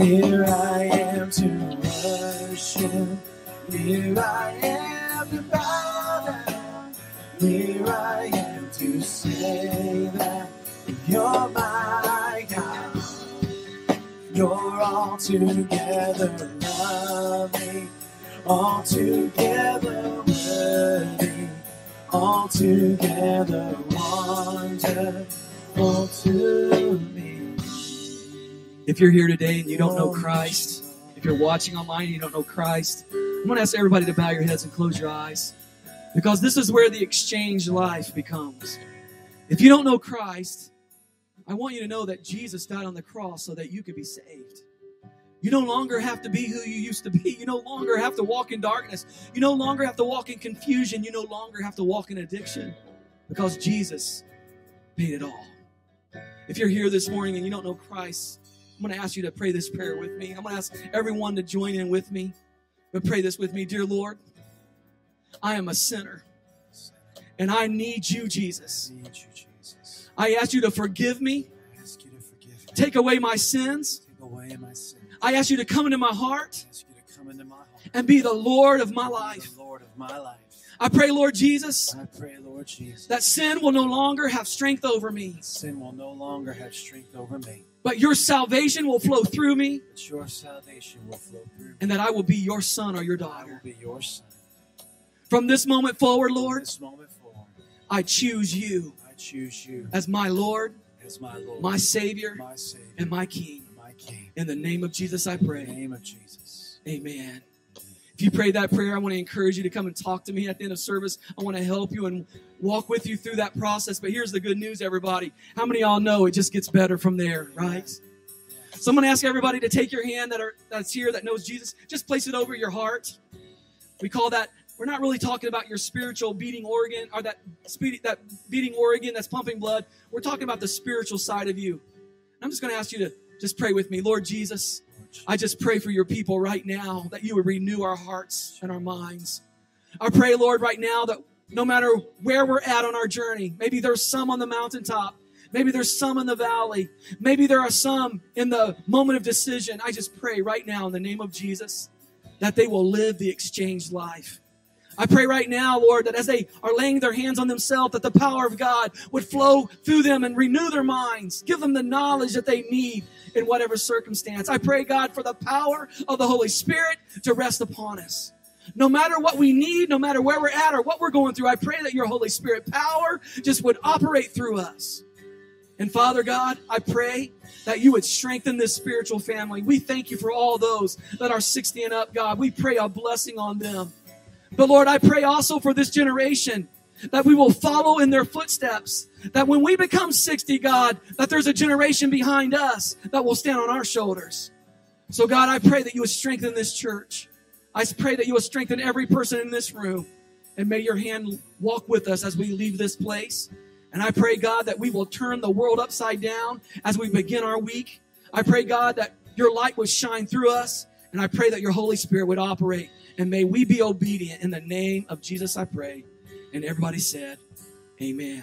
here 0.00 0.44
I 0.46 0.84
am 0.84 1.30
to 1.30 1.48
worship. 1.82 3.18
Here 3.70 4.18
I 4.18 4.50
am 4.62 5.28
to 5.30 5.42
bow 5.42 6.44
down. 6.46 6.94
Here 7.38 7.86
I 7.86 8.30
am 8.32 8.70
to 8.72 9.00
say 9.02 10.10
that 10.14 10.48
you're 11.06 11.48
my 11.50 12.46
God. 12.48 13.02
You're 14.32 14.80
all 14.80 15.18
together 15.18 16.50
lovely, 16.62 17.88
all 18.46 18.82
together 18.82 20.22
worthy, 20.26 21.48
all 22.10 22.48
together 22.48 23.76
wonderful 23.90 25.26
to 26.22 26.98
me. 27.14 27.29
If 28.90 28.98
you're 28.98 29.12
here 29.12 29.28
today 29.28 29.60
and 29.60 29.70
you 29.70 29.78
don't 29.78 29.94
know 29.94 30.10
oh, 30.10 30.12
Christ, 30.12 30.82
if 31.14 31.24
you're 31.24 31.38
watching 31.38 31.76
online 31.76 32.06
and 32.06 32.10
you 32.12 32.18
don't 32.18 32.34
know 32.34 32.42
Christ, 32.42 33.04
I'm 33.12 33.44
going 33.44 33.54
to 33.54 33.62
ask 33.62 33.78
everybody 33.78 34.04
to 34.04 34.12
bow 34.12 34.30
your 34.30 34.42
heads 34.42 34.64
and 34.64 34.72
close 34.72 34.98
your 34.98 35.08
eyes 35.08 35.54
because 36.12 36.40
this 36.40 36.56
is 36.56 36.72
where 36.72 36.90
the 36.90 37.00
exchange 37.00 37.68
life 37.68 38.12
becomes. 38.12 38.80
If 39.48 39.60
you 39.60 39.68
don't 39.68 39.84
know 39.84 39.96
Christ, 39.96 40.72
I 41.46 41.54
want 41.54 41.76
you 41.76 41.82
to 41.82 41.86
know 41.86 42.04
that 42.04 42.24
Jesus 42.24 42.66
died 42.66 42.84
on 42.84 42.94
the 42.94 43.00
cross 43.00 43.44
so 43.44 43.54
that 43.54 43.70
you 43.70 43.84
could 43.84 43.94
be 43.94 44.02
saved. 44.02 44.62
You 45.40 45.52
no 45.52 45.60
longer 45.60 46.00
have 46.00 46.20
to 46.22 46.28
be 46.28 46.48
who 46.48 46.58
you 46.58 46.80
used 46.80 47.04
to 47.04 47.10
be. 47.10 47.36
You 47.38 47.46
no 47.46 47.58
longer 47.58 47.96
have 47.96 48.16
to 48.16 48.24
walk 48.24 48.50
in 48.50 48.60
darkness. 48.60 49.06
You 49.32 49.40
no 49.40 49.52
longer 49.52 49.84
have 49.84 49.94
to 49.98 50.04
walk 50.04 50.30
in 50.30 50.40
confusion. 50.40 51.04
You 51.04 51.12
no 51.12 51.22
longer 51.22 51.62
have 51.62 51.76
to 51.76 51.84
walk 51.84 52.10
in 52.10 52.18
addiction 52.18 52.74
because 53.28 53.56
Jesus 53.56 54.24
paid 54.96 55.14
it 55.14 55.22
all. 55.22 55.46
If 56.48 56.58
you're 56.58 56.68
here 56.68 56.90
this 56.90 57.08
morning 57.08 57.36
and 57.36 57.44
you 57.44 57.52
don't 57.52 57.64
know 57.64 57.74
Christ, 57.74 58.39
I'm 58.80 58.86
going 58.86 58.98
to 58.98 59.04
ask 59.04 59.14
you 59.14 59.22
to 59.24 59.30
pray 59.30 59.52
this 59.52 59.68
prayer 59.68 59.98
with 59.98 60.12
me. 60.12 60.30
I'm 60.30 60.42
going 60.42 60.54
to 60.54 60.58
ask 60.58 60.74
everyone 60.94 61.36
to 61.36 61.42
join 61.42 61.74
in 61.74 61.90
with 61.90 62.10
me. 62.10 62.32
But 62.94 63.04
pray 63.04 63.20
this 63.20 63.38
with 63.38 63.52
me. 63.52 63.66
Dear 63.66 63.84
Lord, 63.84 64.16
I 65.42 65.56
am 65.56 65.68
a 65.68 65.74
sinner 65.74 66.24
and 67.38 67.50
I 67.50 67.66
need 67.66 68.08
you, 68.08 68.26
Jesus. 68.26 68.90
Need 68.90 69.08
you, 69.08 69.26
Jesus. 69.34 70.08
I 70.16 70.32
ask 70.40 70.54
you 70.54 70.62
to 70.62 70.70
forgive 70.70 71.20
me, 71.20 71.50
I 71.76 71.82
ask 71.82 72.02
you 72.02 72.10
to 72.10 72.20
forgive 72.22 72.52
me. 72.52 72.72
take 72.74 72.96
away 72.96 73.18
my 73.18 73.36
sins. 73.36 73.98
Take 73.98 74.20
away 74.22 74.56
my 74.58 74.72
sin. 74.72 75.00
I 75.20 75.34
ask 75.34 75.50
you 75.50 75.58
to 75.58 75.66
come 75.66 75.84
into 75.84 75.98
my 75.98 76.14
heart 76.14 76.64
I 76.66 76.70
ask 76.70 76.86
you 76.88 76.94
to 76.94 77.18
come 77.18 77.30
into 77.30 77.44
my 77.44 77.56
heart. 77.56 77.68
and 77.92 78.06
be 78.06 78.22
the 78.22 78.32
Lord 78.32 78.80
of 78.80 78.92
my 78.92 79.08
life. 79.08 79.54
the 79.54 79.62
Lord 79.62 79.82
of 79.82 79.94
my 79.98 80.16
life. 80.16 80.38
I 80.82 80.88
pray, 80.88 81.10
Lord 81.10 81.34
Jesus, 81.34 81.94
I 81.94 82.06
pray, 82.06 82.38
Lord 82.38 82.66
Jesus, 82.66 83.06
that 83.08 83.22
sin 83.22 83.60
will 83.60 83.72
no 83.72 83.84
longer 83.84 84.28
have 84.28 84.48
strength 84.48 84.86
over 84.86 85.10
me, 85.10 85.36
sin 85.42 85.78
will 85.78 85.92
no 85.92 86.10
longer 86.12 86.54
have 86.54 86.74
strength 86.74 87.14
over 87.14 87.38
me, 87.38 87.64
but 87.82 87.98
your 87.98 88.14
salvation 88.14 88.86
will 88.86 89.00
flow 89.00 89.22
through 89.22 89.56
me, 89.56 89.80
but 89.90 90.08
your 90.08 90.28
salvation 90.28 91.00
will 91.08 91.16
flow 91.18 91.40
through 91.56 91.68
me. 91.68 91.74
and 91.80 91.90
that 91.90 92.00
I 92.00 92.10
will 92.10 92.22
be 92.22 92.36
your 92.36 92.60
son 92.60 92.96
or 92.96 93.02
your 93.02 93.16
I 93.20 93.24
will 93.24 93.28
daughter. 93.32 93.60
be 93.64 93.76
your 93.80 94.00
son. 94.02 94.26
From 95.28 95.46
this 95.46 95.66
moment 95.66 95.98
forward, 95.98 96.32
Lord, 96.32 96.62
this 96.62 96.80
moment 96.80 97.10
forward, 97.12 97.46
I 97.88 98.02
choose 98.02 98.54
you 98.56 98.94
I 99.08 99.12
choose 99.14 99.64
you 99.66 99.88
as 99.92 100.08
my 100.08 100.28
Lord 100.28 100.74
as 101.00 101.14
as 101.16 101.20
my 101.20 101.36
Lord, 101.38 101.60
my 101.62 101.76
Savior, 101.76 102.34
my 102.38 102.54
Savior, 102.56 102.86
and 102.98 103.10
my 103.10 103.26
King. 103.26 103.64
and 103.68 103.76
my 103.76 103.92
King. 103.92 104.30
In 104.36 104.46
the 104.46 104.54
name 104.56 104.84
of 104.84 104.92
Jesus, 104.92 105.26
I 105.26 105.36
pray. 105.36 105.62
In 105.62 105.68
the 105.68 105.74
name 105.74 105.92
of 105.92 106.02
Jesus. 106.02 106.78
Amen. 106.88 107.42
If 108.20 108.24
you 108.24 108.30
prayed 108.30 108.54
that 108.54 108.70
prayer, 108.70 108.94
I 108.94 108.98
want 108.98 109.14
to 109.14 109.18
encourage 109.18 109.56
you 109.56 109.62
to 109.62 109.70
come 109.70 109.86
and 109.86 109.96
talk 109.96 110.24
to 110.24 110.34
me 110.34 110.46
at 110.46 110.58
the 110.58 110.64
end 110.64 110.74
of 110.74 110.78
service. 110.78 111.16
I 111.38 111.42
want 111.42 111.56
to 111.56 111.64
help 111.64 111.90
you 111.90 112.04
and 112.04 112.26
walk 112.60 112.90
with 112.90 113.06
you 113.06 113.16
through 113.16 113.36
that 113.36 113.58
process. 113.58 113.98
But 113.98 114.10
here's 114.10 114.30
the 114.30 114.40
good 114.40 114.58
news, 114.58 114.82
everybody. 114.82 115.32
How 115.56 115.64
many 115.64 115.80
of 115.80 115.88
y'all 115.88 116.00
know 116.00 116.26
it 116.26 116.32
just 116.32 116.52
gets 116.52 116.68
better 116.68 116.98
from 116.98 117.16
there, 117.16 117.50
right? 117.54 117.88
So 117.88 118.90
I'm 118.90 118.94
going 118.94 119.04
to 119.04 119.08
ask 119.08 119.24
everybody 119.24 119.58
to 119.60 119.70
take 119.70 119.90
your 119.90 120.06
hand 120.06 120.32
that 120.32 120.40
are 120.42 120.52
that's 120.68 120.92
here 120.92 121.10
that 121.12 121.24
knows 121.24 121.46
Jesus. 121.46 121.74
Just 121.88 122.06
place 122.06 122.26
it 122.26 122.34
over 122.34 122.54
your 122.54 122.68
heart. 122.68 123.16
We 124.02 124.10
call 124.10 124.28
that. 124.28 124.50
We're 124.78 124.84
not 124.84 125.00
really 125.00 125.18
talking 125.18 125.48
about 125.48 125.66
your 125.66 125.78
spiritual 125.78 126.34
beating 126.34 126.66
organ 126.66 127.08
or 127.14 127.22
that 127.22 127.38
speed, 127.68 128.00
that 128.02 128.18
beating 128.50 128.74
organ 128.74 129.14
that's 129.14 129.28
pumping 129.28 129.58
blood. 129.58 129.86
We're 130.10 130.20
talking 130.20 130.42
about 130.42 130.60
the 130.60 130.68
spiritual 130.68 131.16
side 131.16 131.48
of 131.48 131.58
you. 131.58 131.80
I'm 132.42 132.50
just 132.50 132.60
going 132.60 132.74
to 132.74 132.78
ask 132.78 132.92
you 132.92 132.98
to 132.98 133.14
just 133.40 133.56
pray 133.56 133.72
with 133.72 133.90
me, 133.90 134.02
Lord 134.02 134.26
Jesus. 134.26 134.82
I 135.26 135.36
just 135.36 135.60
pray 135.60 135.78
for 135.78 135.90
your 135.90 136.04
people 136.04 136.40
right 136.40 136.64
now 136.64 137.06
that 137.10 137.24
you 137.24 137.36
would 137.36 137.46
renew 137.46 137.82
our 137.82 137.96
hearts 137.96 138.58
and 138.62 138.70
our 138.70 138.80
minds. 138.80 139.42
I 140.00 140.10
pray, 140.10 140.34
Lord, 140.34 140.60
right 140.60 140.78
now 140.78 141.04
that 141.06 141.18
no 141.48 141.64
matter 141.64 141.90
where 142.22 142.46
we're 142.46 142.60
at 142.60 142.84
on 142.84 142.94
our 142.94 143.08
journey, 143.08 143.54
maybe 143.58 143.80
there's 143.80 144.04
some 144.04 144.30
on 144.30 144.38
the 144.38 144.46
mountaintop, 144.46 145.16
maybe 145.52 145.72
there's 145.72 145.96
some 145.96 146.18
in 146.18 146.26
the 146.26 146.36
valley, 146.36 146.88
maybe 147.18 147.46
there 147.46 147.60
are 147.60 147.70
some 147.70 148.20
in 148.36 148.50
the 148.50 148.76
moment 148.86 149.16
of 149.16 149.22
decision. 149.22 149.80
I 149.84 149.92
just 149.92 150.16
pray 150.18 150.40
right 150.40 150.66
now 150.66 150.86
in 150.86 150.92
the 150.92 151.00
name 151.00 151.20
of 151.20 151.32
Jesus 151.32 151.88
that 152.38 152.56
they 152.56 152.66
will 152.66 152.88
live 152.88 153.18
the 153.18 153.28
exchanged 153.28 153.92
life. 153.92 154.40
I 154.98 155.06
pray 155.06 155.26
right 155.26 155.48
now, 155.48 155.78
Lord, 155.78 156.06
that 156.06 156.14
as 156.14 156.26
they 156.26 156.46
are 156.62 156.74
laying 156.76 157.00
their 157.00 157.12
hands 157.12 157.38
on 157.38 157.48
themselves, 157.48 157.92
that 157.92 158.02
the 158.02 158.10
power 158.10 158.46
of 158.46 158.56
God 158.56 158.92
would 159.12 159.24
flow 159.24 159.66
through 159.84 160.02
them 160.02 160.24
and 160.24 160.36
renew 160.36 160.70
their 160.70 160.84
minds, 160.84 161.42
give 161.42 161.60
them 161.60 161.72
the 161.72 161.82
knowledge 161.82 162.34
that 162.34 162.46
they 162.46 162.62
need 162.62 163.04
in 163.34 163.46
whatever 163.46 163.76
circumstance. 163.76 164.48
I 164.48 164.58
pray, 164.58 164.84
God, 164.84 165.14
for 165.14 165.22
the 165.22 165.34
power 165.34 165.88
of 166.08 166.18
the 166.18 166.26
Holy 166.26 166.48
Spirit 166.48 166.98
to 167.22 167.34
rest 167.34 167.60
upon 167.60 167.98
us. 167.98 168.32
No 168.74 168.88
matter 168.88 169.18
what 169.18 169.36
we 169.36 169.52
need, 169.52 169.88
no 169.88 169.98
matter 169.98 170.20
where 170.20 170.40
we're 170.40 170.48
at 170.48 170.74
or 170.74 170.82
what 170.82 171.00
we're 171.00 171.10
going 171.10 171.34
through, 171.34 171.48
I 171.48 171.56
pray 171.56 171.82
that 171.82 171.94
your 171.94 172.06
Holy 172.06 172.28
Spirit 172.28 172.70
power 172.70 173.20
just 173.42 173.64
would 173.64 173.78
operate 173.82 174.32
through 174.32 174.58
us. 174.58 175.02
And 175.78 175.90
Father 175.90 176.22
God, 176.22 176.58
I 176.68 176.78
pray 176.78 177.32
that 177.64 177.80
you 177.80 177.92
would 177.92 178.04
strengthen 178.04 178.58
this 178.58 178.74
spiritual 178.74 179.18
family. 179.18 179.62
We 179.62 179.78
thank 179.78 180.10
you 180.10 180.18
for 180.18 180.30
all 180.30 180.58
those 180.58 180.98
that 181.18 181.30
are 181.30 181.40
60 181.40 181.84
and 181.84 181.94
up, 181.94 182.12
God. 182.12 182.38
We 182.38 182.50
pray 182.50 182.76
a 182.76 182.86
blessing 182.86 183.38
on 183.38 183.58
them. 183.58 183.90
But 184.56 184.68
Lord, 184.68 184.88
I 184.88 184.98
pray 184.98 185.22
also 185.22 185.60
for 185.60 185.72
this 185.72 185.90
generation 185.90 186.68
that 187.12 187.24
we 187.24 187.34
will 187.34 187.52
follow 187.52 187.98
in 187.98 188.10
their 188.10 188.24
footsteps. 188.24 189.08
That 189.32 189.46
when 189.48 189.62
we 189.62 189.76
become 189.76 190.12
60, 190.12 190.58
God, 190.58 190.98
that 191.18 191.30
there's 191.30 191.46
a 191.46 191.52
generation 191.52 192.10
behind 192.10 192.54
us 192.54 192.96
that 193.10 193.24
will 193.24 193.34
stand 193.34 193.58
on 193.58 193.70
our 193.70 193.84
shoulders. 193.84 194.50
So, 195.10 195.26
God, 195.26 195.48
I 195.48 195.58
pray 195.58 195.82
that 195.82 195.94
you 195.94 196.02
would 196.02 196.10
strengthen 196.10 196.54
this 196.54 196.72
church. 196.76 197.28
I 197.74 197.84
pray 197.84 198.16
that 198.16 198.26
you 198.26 198.34
would 198.34 198.42
strengthen 198.42 198.80
every 198.80 199.06
person 199.06 199.40
in 199.40 199.50
this 199.50 199.72
room. 199.72 200.06
And 200.56 200.68
may 200.68 200.80
your 200.80 200.96
hand 200.96 201.40
walk 201.58 201.88
with 201.88 202.08
us 202.08 202.24
as 202.24 202.36
we 202.36 202.52
leave 202.52 202.76
this 202.76 202.96
place. 202.96 203.48
And 203.92 204.02
I 204.02 204.10
pray, 204.10 204.36
God, 204.36 204.66
that 204.66 204.78
we 204.78 204.90
will 204.90 205.06
turn 205.06 205.40
the 205.40 205.50
world 205.50 205.80
upside 205.80 206.20
down 206.20 206.60
as 206.84 206.98
we 206.98 207.08
begin 207.08 207.42
our 207.42 207.58
week. 207.58 208.00
I 208.32 208.42
pray, 208.42 208.62
God, 208.62 208.96
that 208.96 209.14
your 209.36 209.52
light 209.52 209.76
would 209.76 209.88
shine 209.88 210.26
through 210.26 210.52
us. 210.52 210.86
And 211.12 211.20
I 211.20 211.26
pray 211.26 211.50
that 211.50 211.60
your 211.60 211.72
Holy 211.72 211.96
Spirit 211.96 212.26
would 212.26 212.38
operate. 212.38 212.90
And 213.18 213.30
may 213.30 213.44
we 213.44 213.64
be 213.64 213.82
obedient 213.82 214.42
in 214.42 214.50
the 214.50 214.60
name 214.60 215.06
of 215.08 215.20
Jesus, 215.20 215.56
I 215.56 215.64
pray. 215.64 216.04
And 216.52 216.64
everybody 216.64 216.98
said, 216.98 217.38
Amen. 218.02 218.40